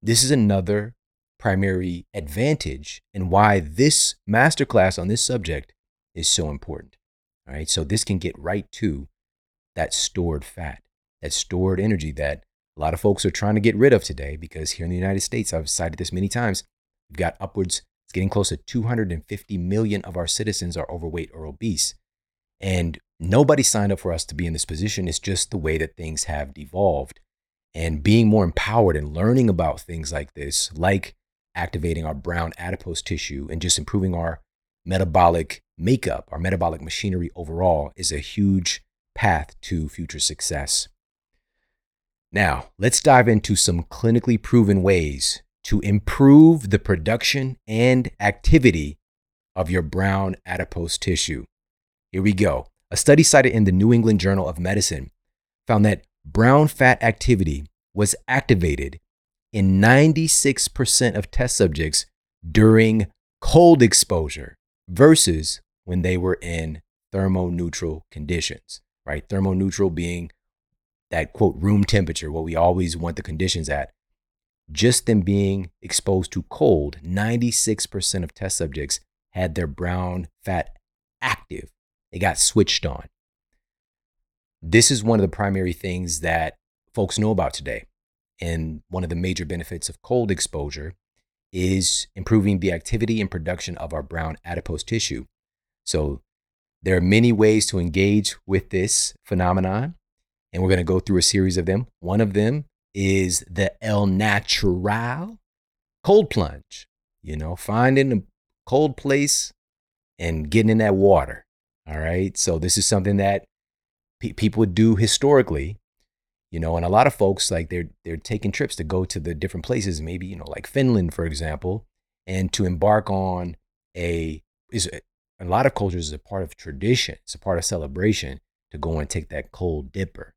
[0.00, 0.94] This is another
[1.38, 5.74] primary advantage and why this masterclass on this subject
[6.14, 6.96] is so important.
[7.46, 9.08] All right, so this can get right to
[9.76, 10.80] that stored fat,
[11.22, 12.44] that stored energy that
[12.76, 14.96] a lot of folks are trying to get rid of today because here in the
[14.96, 16.64] United States, I've cited this many times,
[17.10, 17.82] we've got upwards
[18.12, 21.94] it's getting close to 250 million of our citizens are overweight or obese.
[22.60, 25.08] And nobody signed up for us to be in this position.
[25.08, 27.20] It's just the way that things have devolved.
[27.74, 31.14] And being more empowered and learning about things like this, like
[31.54, 34.42] activating our brown adipose tissue and just improving our
[34.84, 38.82] metabolic makeup, our metabolic machinery overall, is a huge
[39.14, 40.88] path to future success.
[42.32, 48.96] Now, let's dive into some clinically proven ways to improve the production and activity
[49.54, 51.44] of your brown adipose tissue.
[52.10, 52.66] Here we go.
[52.90, 55.10] A study cited in the New England Journal of Medicine
[55.66, 58.98] found that brown fat activity was activated
[59.52, 62.06] in 96% of test subjects
[62.50, 63.08] during
[63.42, 64.56] cold exposure
[64.88, 66.80] versus when they were in
[67.14, 69.28] thermoneutral conditions, right?
[69.28, 70.30] Thermoneutral being
[71.12, 73.90] that quote room temperature, what we always want the conditions at
[74.72, 80.76] just them being exposed to cold, 96% of test subjects had their brown fat
[81.20, 81.70] active.
[82.10, 83.08] They got switched on.
[84.60, 86.54] This is one of the primary things that
[86.94, 87.84] folks know about today.
[88.40, 90.94] And one of the major benefits of cold exposure
[91.52, 95.26] is improving the activity and production of our brown adipose tissue.
[95.84, 96.22] So,
[96.84, 99.94] there are many ways to engage with this phenomenon,
[100.52, 101.86] and we're going to go through a series of them.
[102.00, 105.38] One of them is the El Natural
[106.04, 106.86] cold plunge.
[107.22, 108.22] You know, finding a
[108.66, 109.52] cold place
[110.18, 111.44] and getting in that water.
[111.88, 112.36] All right.
[112.36, 113.44] So this is something that
[114.20, 115.78] pe- people do historically,
[116.50, 119.20] you know, and a lot of folks like they're they're taking trips to go to
[119.20, 121.86] the different places, maybe you know, like Finland, for example,
[122.26, 123.56] and to embark on
[123.96, 125.00] a is a,
[125.40, 127.16] a lot of cultures is a part of tradition.
[127.24, 130.34] It's a part of celebration to go and take that cold dipper.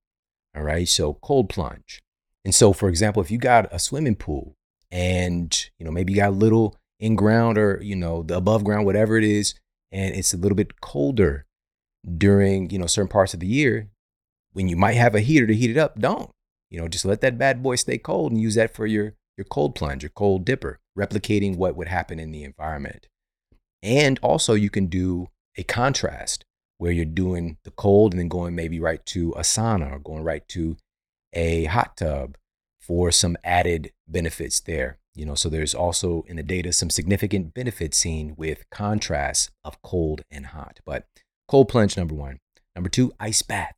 [0.56, 0.88] All right.
[0.88, 2.02] So cold plunge.
[2.44, 4.56] And so, for example, if you got a swimming pool
[4.92, 8.64] and, you know, maybe you got a little in ground or, you know, the above
[8.64, 9.56] ground, whatever it is,
[9.92, 11.46] and it's a little bit colder
[12.18, 13.90] during, you know, certain parts of the year,
[14.54, 16.30] when you might have a heater to heat it up, don't.
[16.70, 19.46] You know, just let that bad boy stay cold and use that for your your
[19.46, 23.08] cold plunge, your cold dipper, replicating what would happen in the environment.
[23.84, 26.45] And also you can do a contrast
[26.78, 30.24] where you're doing the cold and then going maybe right to a sauna or going
[30.24, 30.78] right to
[31.34, 32.38] a hot tub
[32.80, 35.00] for some added benefits there.
[35.14, 39.82] You know, so there's also in the data some significant benefits seen with contrast of
[39.82, 40.82] cold and hot.
[40.86, 41.06] But
[41.48, 42.40] cold plunge, number one.
[42.76, 43.76] Number two, ice bath.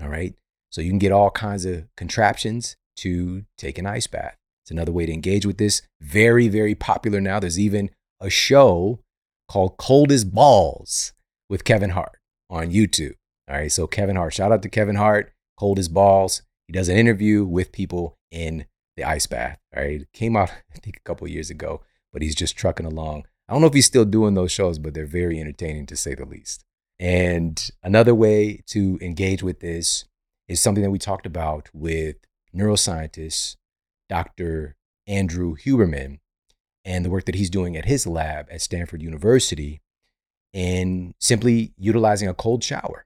[0.00, 0.34] All right.
[0.70, 4.36] So you can get all kinds of contraptions to take an ice bath.
[4.64, 5.82] It's another way to engage with this.
[6.00, 7.38] Very, very popular now.
[7.38, 9.00] There's even a show
[9.48, 11.12] called Cold as Balls
[11.48, 12.18] with Kevin Hart
[12.52, 13.14] on YouTube.
[13.48, 13.72] All right.
[13.72, 16.42] So Kevin Hart, shout out to Kevin Hart, Cold as Balls.
[16.68, 19.58] He does an interview with people in the ice bath.
[19.74, 20.06] All right.
[20.12, 21.80] Came out, I think, a couple years ago,
[22.12, 23.24] but he's just trucking along.
[23.48, 26.14] I don't know if he's still doing those shows, but they're very entertaining to say
[26.14, 26.64] the least.
[26.98, 30.04] And another way to engage with this
[30.46, 32.16] is something that we talked about with
[32.54, 33.56] neuroscientist,
[34.08, 34.76] Dr.
[35.06, 36.20] Andrew Huberman,
[36.84, 39.81] and the work that he's doing at his lab at Stanford University
[40.52, 43.04] in simply utilizing a cold shower.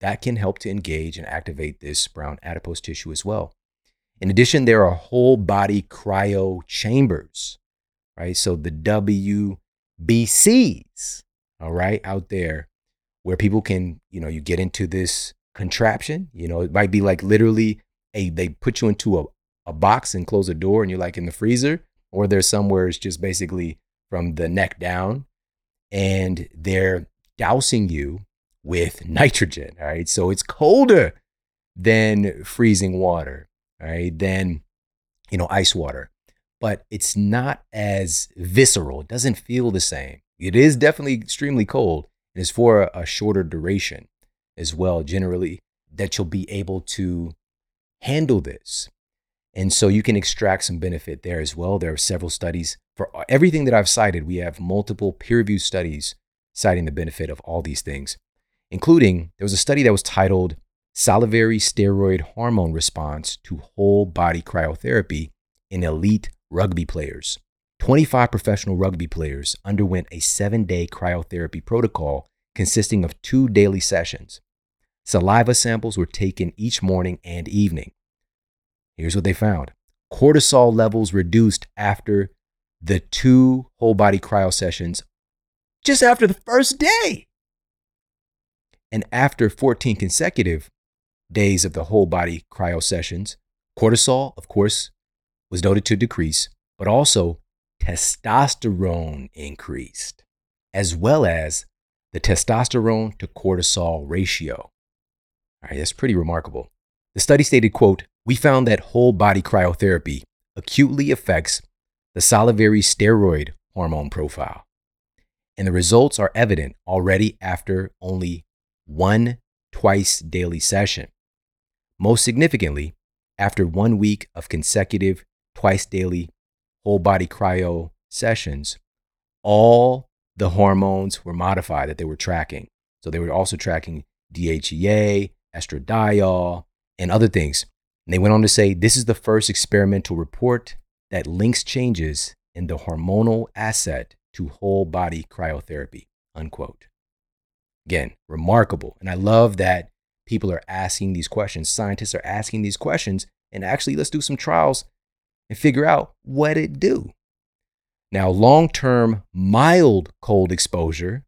[0.00, 3.54] That can help to engage and activate this brown adipose tissue as well.
[4.20, 7.58] In addition, there are whole body cryo chambers,
[8.16, 8.36] right?
[8.36, 9.58] So the WBCs,
[11.60, 12.68] all right, out there
[13.22, 17.00] where people can, you know, you get into this contraption, you know, it might be
[17.00, 17.80] like literally
[18.12, 19.24] a, they put you into a,
[19.66, 22.86] a box and close a door and you're like in the freezer, or there's somewhere
[22.88, 23.78] it's just basically
[24.10, 25.24] from the neck down
[25.94, 27.06] and they're
[27.38, 28.20] dousing you
[28.64, 29.76] with nitrogen.
[29.80, 30.08] All right.
[30.08, 31.14] So it's colder
[31.76, 33.48] than freezing water,
[33.80, 34.62] all right, than,
[35.30, 36.10] you know, ice water.
[36.60, 39.02] But it's not as visceral.
[39.02, 40.20] It doesn't feel the same.
[40.38, 44.08] It is definitely extremely cold and it's for a, a shorter duration
[44.56, 45.60] as well, generally,
[45.92, 47.34] that you'll be able to
[48.02, 48.88] handle this.
[49.54, 51.78] And so you can extract some benefit there as well.
[51.78, 54.26] There are several studies for everything that I've cited.
[54.26, 56.14] We have multiple peer reviewed studies
[56.52, 58.16] citing the benefit of all these things,
[58.70, 60.56] including there was a study that was titled
[60.94, 65.30] Salivary Steroid Hormone Response to Whole Body Cryotherapy
[65.70, 67.38] in Elite Rugby Players.
[67.80, 74.40] 25 professional rugby players underwent a seven day cryotherapy protocol consisting of two daily sessions.
[75.04, 77.92] Saliva samples were taken each morning and evening.
[78.96, 79.72] Here's what they found
[80.12, 82.30] cortisol levels reduced after
[82.84, 85.02] the two whole body cryo sessions
[85.84, 87.26] just after the first day.
[88.92, 90.68] And after 14 consecutive
[91.32, 93.36] days of the whole body cryo sessions,
[93.78, 94.90] cortisol, of course,
[95.50, 97.38] was noted to decrease, but also
[97.82, 100.22] testosterone increased,
[100.72, 101.66] as well as
[102.12, 104.70] the testosterone to cortisol ratio.
[105.62, 106.70] All right, that's pretty remarkable.
[107.14, 110.22] The study stated, quote, we found that whole body cryotherapy
[110.56, 111.62] acutely affects
[112.14, 114.64] the salivary steroid hormone profile.
[115.56, 118.44] And the results are evident already after only
[118.86, 119.38] one
[119.72, 121.08] twice daily session.
[121.98, 122.94] Most significantly,
[123.38, 125.24] after one week of consecutive
[125.54, 126.28] twice daily
[126.84, 128.78] whole body cryo sessions,
[129.42, 132.68] all the hormones were modified that they were tracking.
[133.02, 136.64] So they were also tracking DHEA, estradiol,
[136.98, 137.66] and other things.
[138.06, 140.76] And they went on to say this is the first experimental report
[141.14, 146.06] that links changes in the hormonal asset to whole body cryotherapy.
[146.34, 146.88] Unquote.
[147.86, 148.96] Again, remarkable.
[148.98, 149.90] And I love that
[150.26, 151.68] people are asking these questions.
[151.68, 153.28] Scientists are asking these questions.
[153.52, 154.86] And actually, let's do some trials
[155.48, 157.12] and figure out what it do.
[158.10, 161.22] Now, long term mild cold exposure,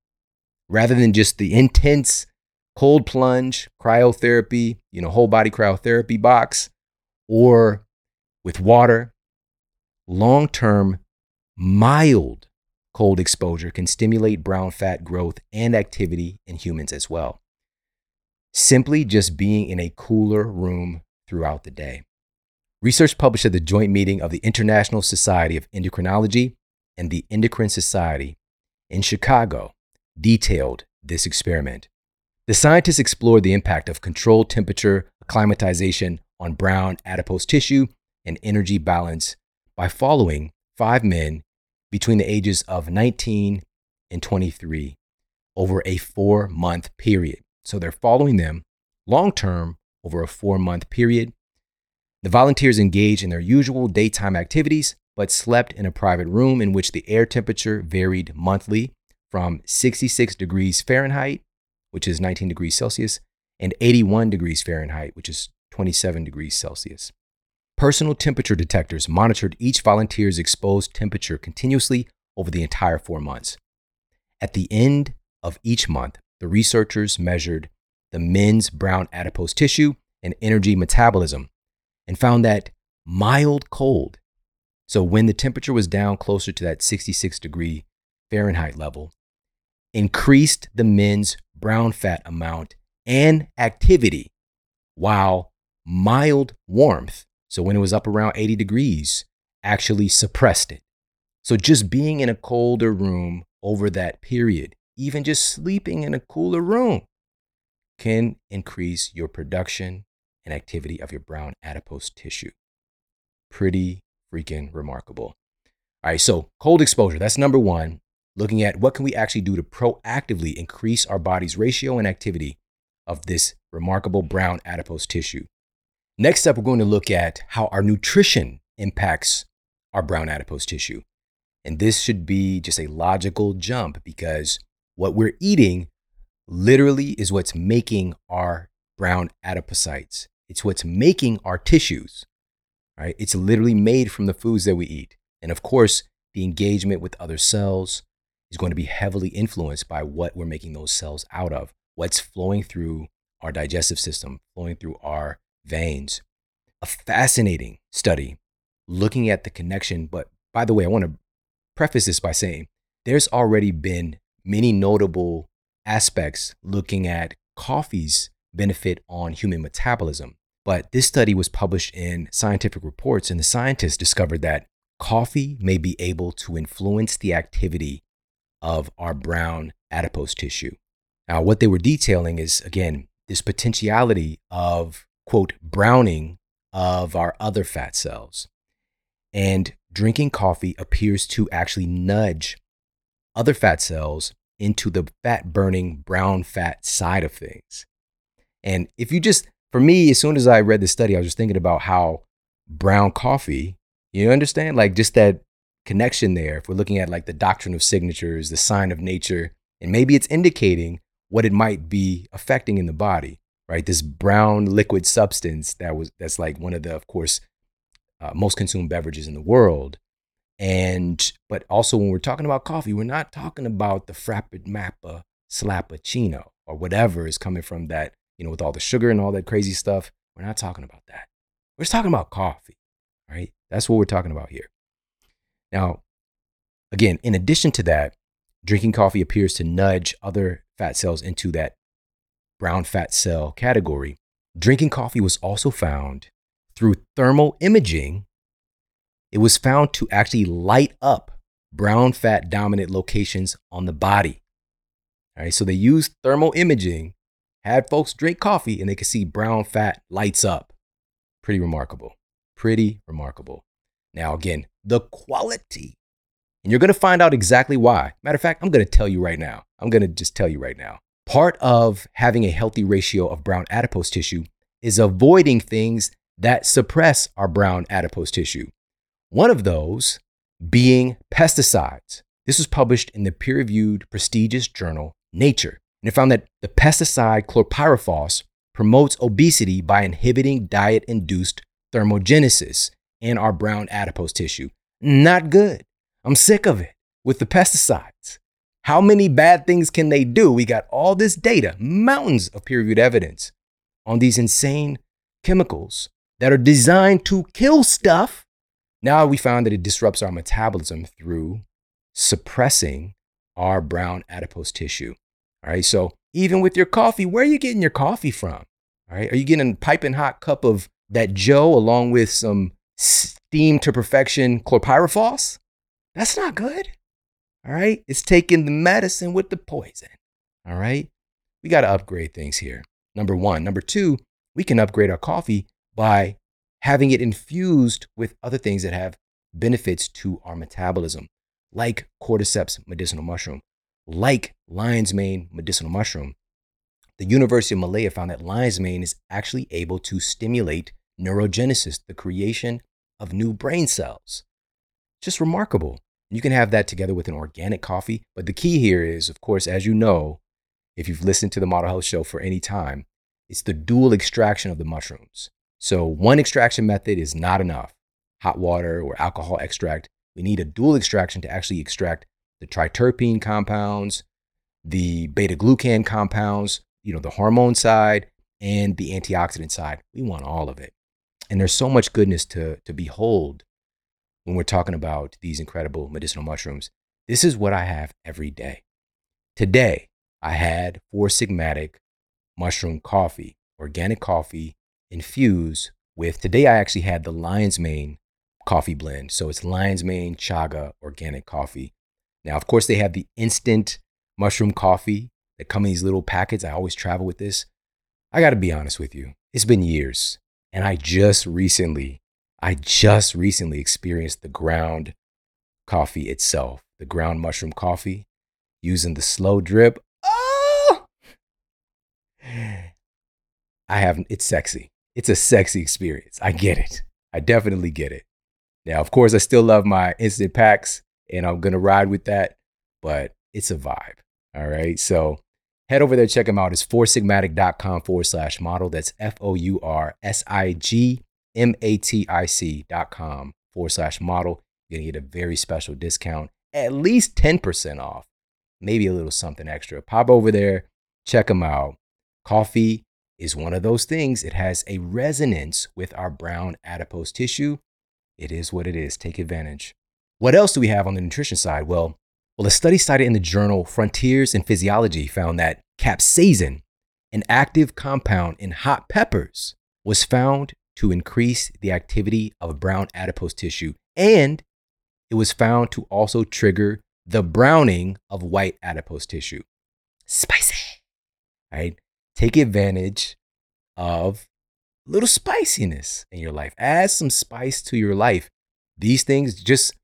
[0.68, 2.26] rather than just the intense
[2.74, 6.70] cold plunge, cryotherapy, you know, whole body cryotherapy box,
[7.28, 7.86] or
[8.44, 9.12] with water,
[10.06, 10.98] long term
[11.56, 12.46] mild
[12.94, 17.40] cold exposure can stimulate brown fat growth and activity in humans as well.
[18.54, 22.04] Simply just being in a cooler room throughout the day.
[22.80, 26.54] Research published at the joint meeting of the International Society of Endocrinology
[26.96, 28.36] and the Endocrine Society
[28.88, 29.72] in Chicago
[30.18, 31.88] detailed this experiment.
[32.46, 37.88] The scientists explored the impact of controlled temperature acclimatization on brown adipose tissue
[38.24, 39.36] and energy balance
[39.76, 41.42] by following five men
[41.90, 43.62] between the ages of 19
[44.10, 44.94] and 23
[45.56, 47.40] over a four month period.
[47.64, 48.62] So they're following them
[49.06, 51.32] long term over a four month period.
[52.22, 56.72] The volunteers engaged in their usual daytime activities but slept in a private room in
[56.72, 58.92] which the air temperature varied monthly
[59.30, 61.40] from 66 degrees Fahrenheit,
[61.90, 63.20] which is 19 degrees Celsius,
[63.58, 67.12] and 81 degrees Fahrenheit, which is 27 degrees Celsius.
[67.76, 73.56] Personal temperature detectors monitored each volunteer's exposed temperature continuously over the entire four months.
[74.40, 77.68] At the end of each month, the researchers measured
[78.12, 81.48] the men's brown adipose tissue and energy metabolism
[82.06, 82.70] and found that
[83.04, 84.18] mild cold
[84.88, 87.84] so when the temperature was down closer to that 66 degree
[88.30, 89.12] Fahrenheit level,
[89.92, 94.30] increased the men's brown fat amount and activity,
[94.94, 95.50] while
[95.84, 97.24] mild warmth,
[97.56, 99.24] so when it was up around 80 degrees,
[99.64, 100.82] actually suppressed it.
[101.42, 106.20] So just being in a colder room over that period, even just sleeping in a
[106.20, 107.06] cooler room,
[107.98, 110.04] can increase your production
[110.44, 112.50] and activity of your brown adipose tissue.
[113.50, 114.00] Pretty
[114.30, 115.34] freaking remarkable.
[116.04, 118.00] All right, so cold exposure, that's number one.
[118.36, 122.58] Looking at what can we actually do to proactively increase our body's ratio and activity
[123.06, 125.46] of this remarkable brown adipose tissue.
[126.18, 129.44] Next up, we're going to look at how our nutrition impacts
[129.92, 131.02] our brown adipose tissue.
[131.62, 134.58] And this should be just a logical jump because
[134.94, 135.88] what we're eating
[136.48, 140.26] literally is what's making our brown adipocytes.
[140.48, 142.24] It's what's making our tissues,
[142.98, 143.14] right?
[143.18, 145.18] It's literally made from the foods that we eat.
[145.42, 146.02] And of course,
[146.32, 148.02] the engagement with other cells
[148.50, 152.20] is going to be heavily influenced by what we're making those cells out of, what's
[152.20, 153.08] flowing through
[153.42, 156.22] our digestive system, flowing through our veins.
[156.82, 158.38] A fascinating study
[158.86, 160.06] looking at the connection.
[160.06, 161.18] But by the way, I want to
[161.74, 162.68] preface this by saying
[163.04, 165.48] there's already been many notable
[165.84, 170.36] aspects looking at coffee's benefit on human metabolism.
[170.64, 174.66] But this study was published in Scientific Reports, and the scientists discovered that
[174.98, 178.02] coffee may be able to influence the activity
[178.60, 180.74] of our brown adipose tissue.
[181.28, 186.38] Now, what they were detailing is, again, this potentiality of, quote, browning
[186.72, 188.48] of our other fat cells.
[189.32, 192.56] And drinking coffee appears to actually nudge
[193.34, 197.84] other fat cells into the fat burning brown fat side of things.
[198.62, 201.26] And if you just, for me, as soon as I read the study, I was
[201.26, 202.22] just thinking about how
[202.68, 203.76] brown coffee,
[204.12, 204.76] you understand?
[204.76, 205.40] Like just that
[205.84, 206.58] connection there.
[206.58, 210.14] If we're looking at like the doctrine of signatures, the sign of nature, and maybe
[210.14, 213.38] it's indicating what it might be affecting in the body,
[213.68, 213.84] right?
[213.84, 217.40] This brown liquid substance that was, that's like one of the, of course,
[218.20, 219.98] uh, most consumed beverages in the world.
[220.58, 225.22] And, but also when we're talking about coffee, we're not talking about the Frappid Mappa
[225.50, 229.32] Slappuccino or whatever is coming from that you know, with all the sugar and all
[229.32, 230.10] that crazy stuff.
[230.36, 231.28] We're not talking about that.
[231.76, 232.76] We're just talking about coffee,
[233.30, 233.52] right?
[233.70, 234.68] That's what we're talking about here.
[235.72, 236.02] Now,
[236.92, 238.14] again, in addition to that,
[238.64, 241.74] drinking coffee appears to nudge other fat cells into that
[242.58, 244.16] brown fat cell category.
[244.58, 246.28] Drinking coffee was also found
[246.74, 248.24] through thermal imaging.
[249.32, 251.32] It was found to actually light up
[251.72, 254.40] brown fat dominant locations on the body.
[255.36, 257.12] All right, so they used thermal imaging
[257.66, 260.72] had folks drink coffee and they could see brown fat lights up.
[261.42, 262.14] Pretty remarkable.
[262.56, 263.64] Pretty remarkable.
[264.14, 265.94] Now, again, the quality.
[266.62, 268.14] And you're going to find out exactly why.
[268.22, 269.64] Matter of fact, I'm going to tell you right now.
[269.80, 271.00] I'm going to just tell you right now.
[271.26, 274.44] Part of having a healthy ratio of brown adipose tissue
[274.80, 278.68] is avoiding things that suppress our brown adipose tissue.
[279.30, 280.20] One of those
[280.70, 282.22] being pesticides.
[282.46, 286.68] This was published in the peer reviewed prestigious journal Nature and it found that the
[286.68, 291.62] pesticide chlorpyrifos promotes obesity by inhibiting diet induced
[291.92, 294.68] thermogenesis in our brown adipose tissue.
[295.00, 295.82] Not good.
[296.24, 298.38] I'm sick of it with the pesticides.
[298.86, 300.52] How many bad things can they do?
[300.52, 303.50] We got all this data, mountains of peer reviewed evidence
[304.06, 305.00] on these insane
[305.42, 306.08] chemicals
[306.38, 308.44] that are designed to kill stuff.
[309.02, 311.62] Now we found that it disrupts our metabolism through
[312.14, 313.14] suppressing
[313.56, 315.14] our brown adipose tissue.
[315.64, 315.84] All right.
[315.84, 318.66] So even with your coffee, where are you getting your coffee from?
[319.10, 319.32] All right.
[319.32, 323.92] Are you getting a piping hot cup of that Joe along with some steam to
[323.92, 325.58] perfection chlorpyrifos?
[326.14, 326.90] That's not good.
[327.66, 328.02] All right.
[328.06, 330.08] It's taking the medicine with the poison.
[330.68, 331.08] All right.
[331.62, 332.84] We got to upgrade things here.
[333.14, 333.64] Number one.
[333.64, 334.18] Number two,
[334.54, 336.36] we can upgrade our coffee by
[336.82, 339.16] having it infused with other things that have
[339.52, 341.26] benefits to our metabolism,
[341.72, 343.60] like cordyceps medicinal mushroom
[344.06, 346.34] like lion's mane medicinal mushroom,
[347.18, 352.14] the University of Malaya found that lion's mane is actually able to stimulate neurogenesis, the
[352.14, 352.82] creation
[353.18, 354.44] of new brain cells.
[355.22, 355.98] Just remarkable.
[356.30, 358.22] You can have that together with an organic coffee.
[358.34, 360.40] But the key here is, of course, as you know,
[360.96, 363.06] if you've listened to the Model Health Show for any time,
[363.48, 365.50] it's the dual extraction of the mushrooms.
[365.78, 367.92] So one extraction method is not enough.
[368.42, 370.08] Hot water or alcohol extract.
[370.34, 372.26] We need a dual extraction to actually extract
[372.60, 374.24] the triterpene compounds,
[374.84, 378.26] the beta glucan compounds, you know, the hormone side
[378.60, 380.00] and the antioxidant side.
[380.14, 380.92] We want all of it.
[381.48, 383.62] And there's so much goodness to, to behold
[384.46, 386.88] when we're talking about these incredible medicinal mushrooms.
[387.26, 388.84] This is what I have every day.
[389.56, 390.06] Today,
[390.40, 391.96] I had Four Sigmatic
[392.56, 394.76] mushroom coffee, organic coffee
[395.10, 398.18] infused with, today I actually had the Lion's Mane
[398.66, 399.32] coffee blend.
[399.32, 401.92] So it's Lion's Mane Chaga organic coffee.
[402.44, 403.98] Now, of course, they have the instant
[404.38, 406.62] mushroom coffee that come in these little packets.
[406.62, 407.66] I always travel with this.
[408.32, 409.34] I got to be honest with you.
[409.52, 410.38] It's been years.
[410.72, 412.20] And I just recently,
[412.66, 415.14] I just recently experienced the ground
[415.86, 418.26] coffee itself, the ground mushroom coffee
[418.82, 420.00] using the slow drip.
[420.24, 421.04] Oh!
[422.42, 422.90] I
[423.88, 424.90] have, it's sexy.
[425.14, 426.40] it's a sexy experience.
[426.42, 427.02] I get it.
[427.32, 428.24] I definitely get it.
[428.84, 431.02] Now, of course, I still love my instant packs
[431.32, 432.56] and I'm going to ride with that,
[433.00, 434.18] but it's a vibe.
[434.56, 434.98] All right.
[434.98, 435.38] So
[435.88, 436.72] head over there, check them out.
[436.72, 438.90] It's foursigmatic.com forward slash model.
[438.90, 441.22] That's F O U R S I G
[441.56, 444.62] M A T I C dot com forward slash model.
[444.88, 448.26] You're going to get a very special discount, at least 10% off,
[448.80, 450.00] maybe a little something extra.
[450.00, 450.84] Pop over there,
[451.26, 451.96] check them out.
[452.44, 453.02] Coffee
[453.38, 454.44] is one of those things.
[454.44, 457.78] It has a resonance with our brown adipose tissue.
[458.38, 459.16] It is what it is.
[459.16, 459.94] Take advantage.
[460.38, 461.84] What else do we have on the nutrition side?
[461.84, 462.16] Well,
[462.56, 466.82] well, a study cited in the journal Frontiers in Physiology found that capsaicin,
[467.32, 473.54] an active compound in hot peppers, was found to increase the activity of brown adipose
[473.54, 474.62] tissue, and
[475.30, 479.62] it was found to also trigger the browning of white adipose tissue.
[480.26, 481.00] Spicy.
[481.72, 481.98] Right?
[482.34, 483.36] Take advantage
[483.96, 484.46] of
[485.06, 486.74] a little spiciness in your life.
[486.78, 488.48] Add some spice to your life.
[488.98, 489.94] These things just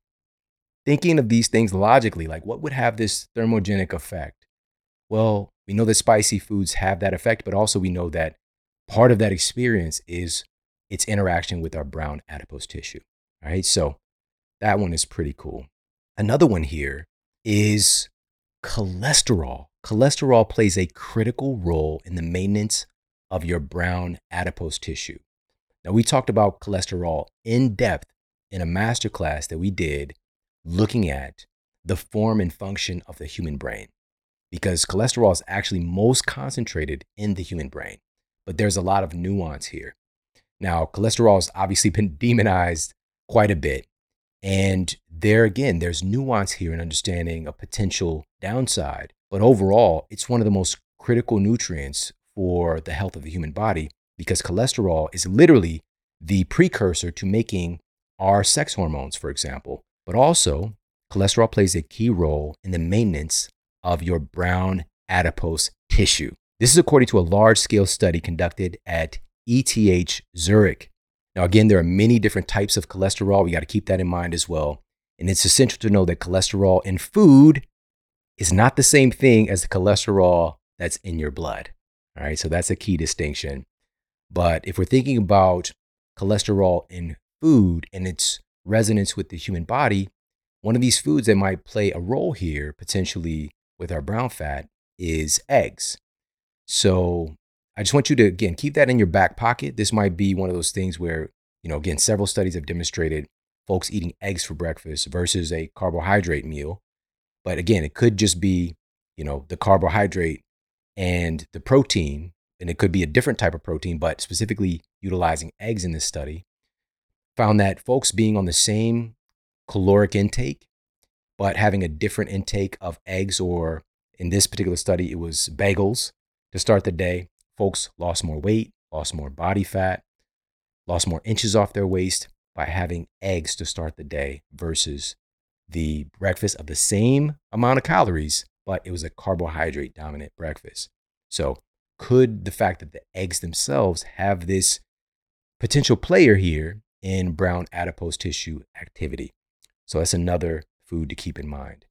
[0.85, 4.45] thinking of these things logically, like what would have this thermogenic effect?
[5.09, 8.35] Well, we know that spicy foods have that effect, but also we know that
[8.87, 10.43] part of that experience is
[10.89, 12.99] its interaction with our brown adipose tissue.
[13.43, 13.97] All right, so
[14.61, 15.67] that one is pretty cool.
[16.17, 17.07] Another one here
[17.43, 18.09] is
[18.63, 19.67] cholesterol.
[19.85, 22.85] Cholesterol plays a critical role in the maintenance
[23.29, 25.19] of your brown adipose tissue.
[25.83, 28.07] Now, we talked about cholesterol in depth
[28.51, 30.13] in a masterclass that we did
[30.63, 31.45] looking at
[31.83, 33.87] the form and function of the human brain
[34.51, 37.97] because cholesterol is actually most concentrated in the human brain.
[38.45, 39.95] But there's a lot of nuance here.
[40.63, 42.93] Now, cholesterol has obviously been demonized
[43.27, 43.85] quite a bit.
[44.41, 49.13] And there again, there's nuance here in understanding a potential downside.
[49.29, 53.51] But overall, it's one of the most critical nutrients for the health of the human
[53.51, 55.81] body because cholesterol is literally
[56.19, 57.79] the precursor to making
[58.19, 59.81] our sex hormones, for example.
[60.05, 60.75] But also,
[61.11, 63.49] cholesterol plays a key role in the maintenance
[63.83, 66.33] of your brown adipose tissue.
[66.59, 70.89] This is according to a large scale study conducted at ETH Zurich.
[71.35, 73.43] Now, again, there are many different types of cholesterol.
[73.43, 74.81] We got to keep that in mind as well.
[75.19, 77.65] And it's essential to know that cholesterol in food
[78.37, 81.71] is not the same thing as the cholesterol that's in your blood.
[82.17, 83.65] All right, so that's a key distinction.
[84.31, 85.71] But if we're thinking about
[86.17, 90.09] cholesterol in food and its resonance with the human body,
[90.61, 94.67] one of these foods that might play a role here, potentially with our brown fat,
[94.97, 95.97] is eggs.
[96.65, 97.35] So
[97.75, 99.77] I just want you to, again, keep that in your back pocket.
[99.77, 101.31] This might be one of those things where,
[101.63, 103.27] you know, again, several studies have demonstrated
[103.67, 106.81] folks eating eggs for breakfast versus a carbohydrate meal.
[107.43, 108.75] But again, it could just be,
[109.17, 110.41] you know, the carbohydrate
[110.95, 115.51] and the protein, and it could be a different type of protein, but specifically utilizing
[115.59, 116.45] eggs in this study
[117.35, 119.15] found that folks being on the same
[119.67, 120.67] caloric intake,
[121.37, 123.81] but having a different intake of eggs, or
[124.19, 126.11] in this particular study, it was bagels
[126.51, 127.29] to start the day,
[127.63, 130.03] folks lost more weight, lost more body fat,
[130.85, 135.15] lost more inches off their waist by having eggs to start the day versus
[135.69, 140.89] the breakfast of the same amount of calories, but it was a carbohydrate dominant breakfast.
[141.29, 141.57] So,
[141.97, 144.81] could the fact that the eggs themselves have this
[145.61, 149.31] potential player here in brown adipose tissue activity.
[149.85, 151.85] So that's another food to keep in mind.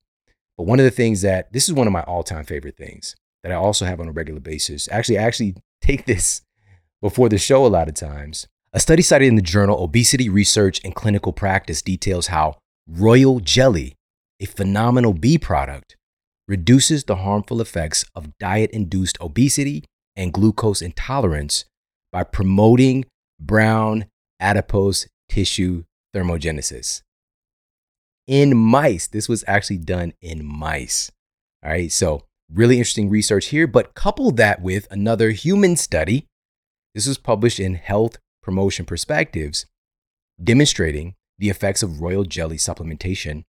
[0.58, 3.52] But one of the things that this is one of my all-time favorite things that
[3.52, 4.88] I also have on a regular basis.
[4.90, 6.42] Actually, I actually take this
[7.00, 8.46] before the show a lot of times.
[8.72, 12.56] A study cited in the journal Obesity Research and Clinical Practice details how
[12.88, 13.94] royal jelly,
[14.40, 15.96] a phenomenal bee product,
[16.48, 19.84] reduces the harmful effects of diet induced obesity
[20.16, 21.64] and glucose intolerance
[22.12, 23.04] by promoting
[23.40, 24.06] brown
[24.40, 25.84] adipose tissue
[26.14, 27.02] thermogenesis.
[28.26, 31.10] In mice, this was actually done in mice.
[31.64, 36.26] All right, so really interesting research here, but couple that with another human study.
[36.94, 39.66] This was published in Health Promotion Perspectives,
[40.42, 43.44] demonstrating the effects of royal jelly supplementation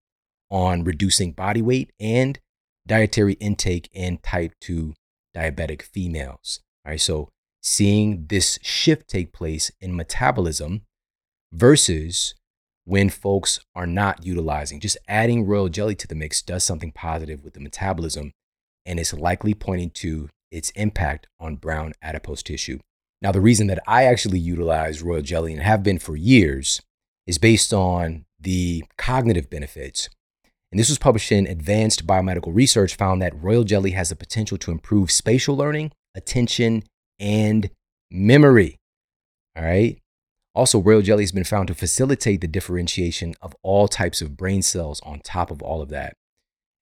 [0.49, 2.39] on reducing body weight and
[2.87, 4.93] dietary intake in type 2
[5.35, 6.59] diabetic females.
[6.85, 7.29] All right, so
[7.61, 10.83] seeing this shift take place in metabolism
[11.51, 12.35] versus
[12.85, 14.79] when folks are not utilizing.
[14.79, 18.31] Just adding royal jelly to the mix does something positive with the metabolism,
[18.85, 22.79] and it's likely pointing to its impact on brown adipose tissue.
[23.21, 26.81] Now, the reason that I actually utilize royal jelly and have been for years
[27.25, 30.09] is based on the cognitive benefits.
[30.71, 34.57] And this was published in Advanced Biomedical Research, found that royal jelly has the potential
[34.57, 36.83] to improve spatial learning, attention,
[37.19, 37.69] and
[38.11, 38.77] memory.
[39.55, 39.99] All right.
[40.55, 44.61] Also, royal jelly has been found to facilitate the differentiation of all types of brain
[44.61, 46.15] cells on top of all of that.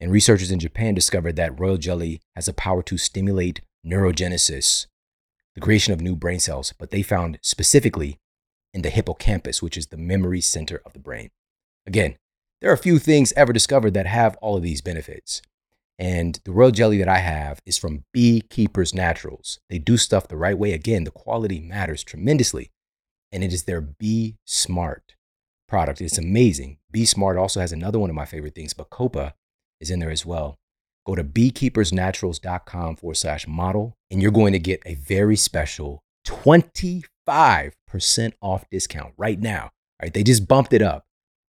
[0.01, 4.87] And researchers in Japan discovered that royal jelly has a power to stimulate neurogenesis,
[5.53, 8.17] the creation of new brain cells, but they found specifically
[8.73, 11.29] in the hippocampus, which is the memory center of the brain.
[11.85, 12.15] Again,
[12.61, 15.43] there are few things ever discovered that have all of these benefits.
[15.99, 19.59] And the royal jelly that I have is from Beekeepers Naturals.
[19.69, 20.73] They do stuff the right way.
[20.73, 22.71] Again, the quality matters tremendously.
[23.31, 25.15] And it is their Be Smart
[25.67, 26.01] product.
[26.01, 26.79] It's amazing.
[26.89, 29.33] Be Smart also has another one of my favorite things, Bacopa
[29.81, 30.57] is in there as well.
[31.05, 37.03] Go to beekeepersnaturals.com forward slash model, and you're going to get a very special 25%
[38.41, 39.63] off discount right now.
[39.63, 41.03] All right, they just bumped it up.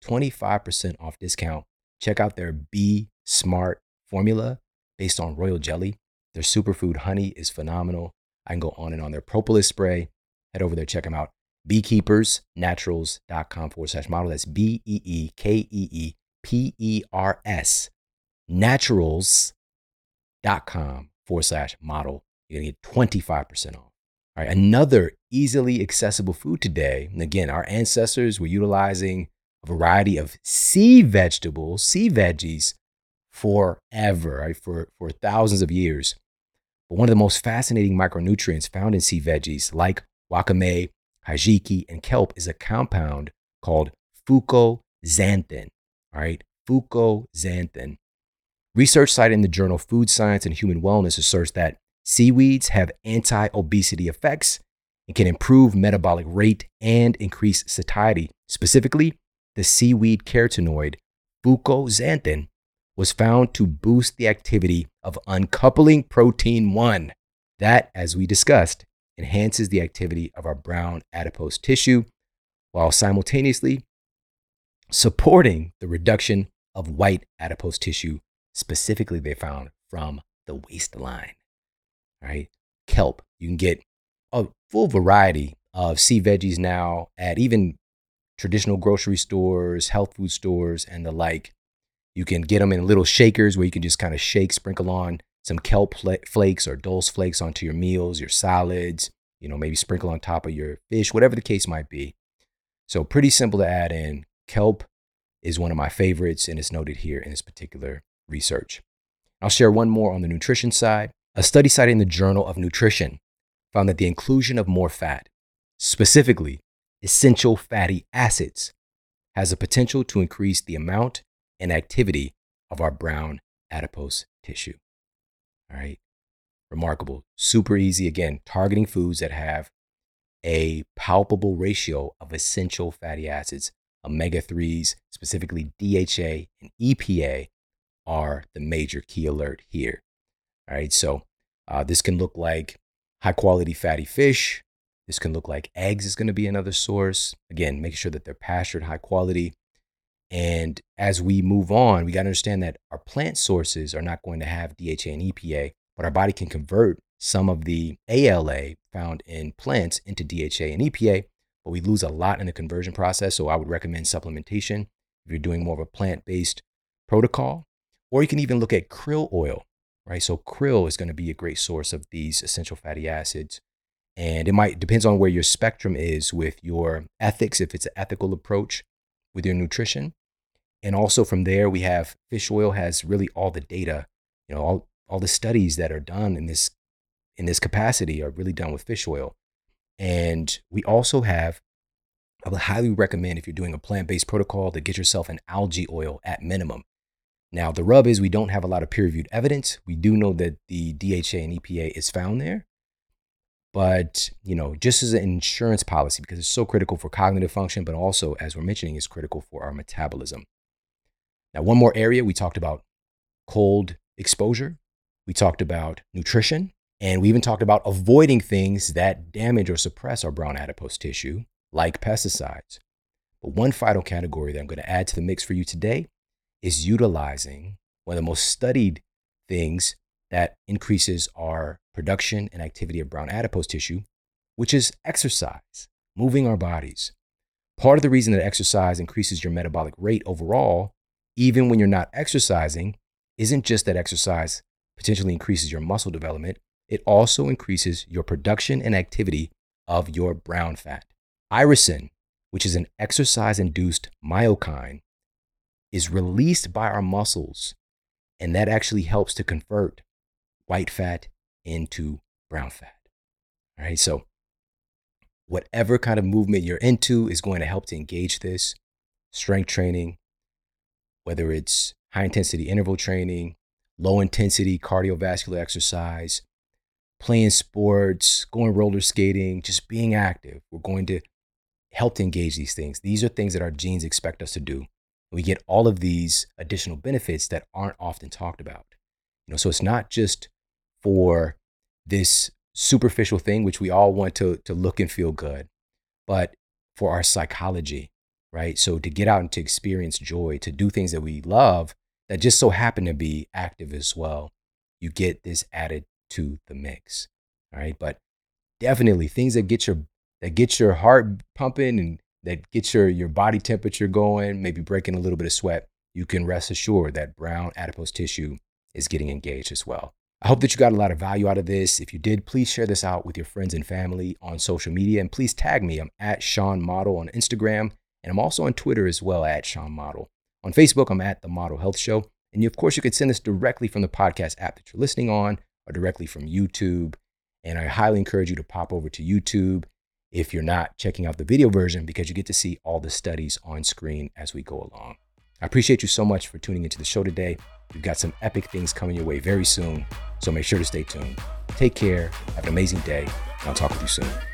[0.04, 1.64] 25% off discount.
[2.00, 4.60] Check out their Be Smart formula
[4.98, 5.96] based on royal jelly.
[6.34, 8.12] Their superfood honey is phenomenal.
[8.46, 9.12] I can go on and on.
[9.12, 10.08] Their propolis spray,
[10.52, 11.30] head over there, check them out.
[11.68, 14.30] Beekeepersnaturals.com forward slash model.
[14.30, 17.90] That's B E E K E E P E R S
[18.48, 22.24] naturals.com forward slash model.
[22.48, 23.90] You're going to get 25% off.
[24.36, 27.08] All right, another easily accessible food today.
[27.12, 29.28] And again, our ancestors were utilizing
[29.62, 32.74] a variety of sea vegetables, sea veggies
[33.32, 34.56] forever, right?
[34.56, 36.16] For, for thousands of years.
[36.88, 40.90] But one of the most fascinating micronutrients found in sea veggies, like wakame,
[41.28, 43.30] hijiki, and kelp, is a compound
[43.62, 43.90] called
[44.28, 45.68] fucoxanthin.
[46.14, 47.96] All right, fucoxanthin.
[48.74, 53.48] Research cited in the journal Food Science and Human Wellness asserts that seaweeds have anti
[53.54, 54.58] obesity effects
[55.06, 58.30] and can improve metabolic rate and increase satiety.
[58.48, 59.14] Specifically,
[59.54, 60.96] the seaweed carotenoid
[61.44, 62.48] fucoxanthin
[62.96, 67.12] was found to boost the activity of uncoupling protein 1.
[67.58, 68.84] That, as we discussed,
[69.16, 72.04] enhances the activity of our brown adipose tissue
[72.72, 73.84] while simultaneously
[74.90, 78.18] supporting the reduction of white adipose tissue,
[78.54, 81.34] specifically they found from the waistline.
[82.22, 82.48] Right?
[82.86, 83.82] Kelp, you can get
[84.32, 87.76] a full variety of sea veggies now at even
[88.38, 91.52] traditional grocery stores, health food stores, and the like.
[92.14, 94.88] You can get them in little shakers where you can just kind of shake, sprinkle
[94.88, 95.94] on some kelp
[96.26, 100.46] flakes or dulse flakes onto your meals, your salads, you know, maybe sprinkle on top
[100.46, 102.14] of your fish, whatever the case might be.
[102.88, 104.24] So, pretty simple to add in.
[104.48, 104.84] Kelp
[105.42, 108.82] is one of my favorites, and it's noted here in this particular research.
[109.40, 111.10] I'll share one more on the nutrition side.
[111.34, 113.18] A study cited in the Journal of Nutrition
[113.72, 115.28] found that the inclusion of more fat,
[115.78, 116.60] specifically
[117.02, 118.72] essential fatty acids,
[119.34, 121.22] has a potential to increase the amount
[121.58, 122.32] and activity
[122.70, 124.74] of our brown adipose tissue.
[125.70, 125.98] All right.
[126.70, 127.24] Remarkable.
[127.36, 128.06] Super easy.
[128.06, 129.68] Again, targeting foods that have
[130.44, 133.72] a palpable ratio of essential fatty acids.
[134.04, 137.48] Omega 3s, specifically DHA and EPA,
[138.06, 140.02] are the major key alert here.
[140.68, 140.92] All right.
[140.92, 141.22] So
[141.68, 142.76] uh, this can look like
[143.22, 144.62] high quality fatty fish.
[145.06, 147.34] This can look like eggs is going to be another source.
[147.50, 149.54] Again, making sure that they're pastured, high quality.
[150.30, 154.22] And as we move on, we got to understand that our plant sources are not
[154.22, 158.74] going to have DHA and EPA, but our body can convert some of the ALA
[158.92, 161.24] found in plants into DHA and EPA,
[161.64, 163.36] but we lose a lot in the conversion process.
[163.36, 164.82] So I would recommend supplementation
[165.24, 166.62] if you're doing more of a plant based
[167.08, 167.66] protocol.
[168.14, 169.66] Or you can even look at krill oil,
[170.06, 170.22] right?
[170.22, 173.60] So krill is going to be a great source of these essential fatty acids.
[174.16, 177.92] And it might depends on where your spectrum is with your ethics, if it's an
[177.96, 178.84] ethical approach
[179.34, 180.12] with your nutrition.
[180.80, 184.06] And also from there, we have fish oil has really all the data,
[184.48, 186.70] you know, all, all the studies that are done in this
[187.36, 189.34] in this capacity are really done with fish oil.
[189.98, 191.60] And we also have,
[192.46, 195.88] I would highly recommend if you're doing a plant-based protocol to get yourself an algae
[195.90, 196.84] oil at minimum.
[197.54, 199.78] Now, the rub is we don't have a lot of peer-reviewed evidence.
[199.86, 202.66] We do know that the DHA and EPA is found there,
[203.72, 207.84] but you know just as an insurance policy because it's so critical for cognitive function
[207.84, 210.42] but also as we're mentioning is critical for our metabolism.
[211.54, 212.82] Now one more area we talked about
[213.46, 214.76] cold exposure.
[215.24, 216.72] We talked about nutrition.
[217.00, 221.44] And we even talked about avoiding things that damage or suppress our brown adipose tissue
[221.72, 222.78] like pesticides.
[223.42, 226.08] But one final category that i'm going to add to the mix for you today
[226.64, 229.02] is utilizing one of the most studied
[229.50, 229.96] things
[230.30, 234.00] that increases our production and activity of brown adipose tissue,
[234.56, 237.12] which is exercise, moving our bodies.
[237.76, 240.92] Part of the reason that exercise increases your metabolic rate overall,
[241.36, 242.96] even when you're not exercising,
[243.36, 244.62] isn't just that exercise
[244.96, 246.56] potentially increases your muscle development,
[246.88, 249.50] it also increases your production and activity
[249.86, 251.04] of your brown fat.
[251.52, 252.08] Irisin,
[252.52, 255.00] which is an exercise induced myokine,
[255.94, 257.72] is released by our muscles,
[258.40, 260.02] and that actually helps to convert
[260.66, 261.28] white fat
[261.64, 262.18] into
[262.50, 262.96] brown fat.
[263.78, 264.24] All right, so
[265.46, 268.74] whatever kind of movement you're into is going to help to engage this
[269.30, 270.16] strength training,
[271.22, 273.54] whether it's high intensity interval training,
[273.96, 276.42] low intensity cardiovascular exercise,
[277.20, 280.60] playing sports, going roller skating, just being active.
[280.72, 281.20] We're going to
[281.92, 282.98] help to engage these things.
[282.98, 284.86] These are things that our genes expect us to do.
[285.34, 288.86] We get all of these additional benefits that aren't often talked about.
[289.46, 290.48] You know, so it's not just
[291.02, 291.56] for
[292.06, 295.68] this superficial thing, which we all want to, to look and feel good,
[296.26, 296.54] but
[296.96, 298.10] for our psychology,
[298.52, 298.78] right?
[298.78, 301.94] So to get out and to experience joy, to do things that we love
[302.28, 304.52] that just so happen to be active as well,
[305.00, 307.28] you get this added to the mix.
[307.72, 307.96] All right.
[307.98, 308.18] But
[308.80, 309.98] definitely things that get your
[310.40, 315.14] that get your heart pumping and that gets your your body temperature going, maybe breaking
[315.14, 318.56] a little bit of sweat, you can rest assured that brown adipose tissue
[318.94, 320.14] is getting engaged as well.
[320.42, 322.00] I hope that you got a lot of value out of this.
[322.00, 325.20] If you did, please share this out with your friends and family on social media.
[325.20, 325.98] And please tag me.
[325.98, 327.92] I'm at Shawn Model on Instagram.
[328.22, 330.28] And I'm also on Twitter as well at Shawn Model.
[330.62, 332.24] On Facebook, I'm at The Model Health Show.
[332.52, 335.00] And you, of course, you could send this directly from the podcast app that you're
[335.00, 337.14] listening on or directly from YouTube.
[337.64, 339.84] And I highly encourage you to pop over to YouTube
[340.34, 343.08] if you're not checking out the video version because you get to see all the
[343.08, 345.16] studies on screen as we go along.
[345.62, 347.56] I appreciate you so much for tuning into the show today.
[347.94, 350.04] We've got some epic things coming your way very soon.
[350.40, 351.38] So make sure to stay tuned.
[351.68, 352.28] Take care.
[352.56, 353.22] Have an amazing day.
[353.22, 354.53] And I'll talk with you soon.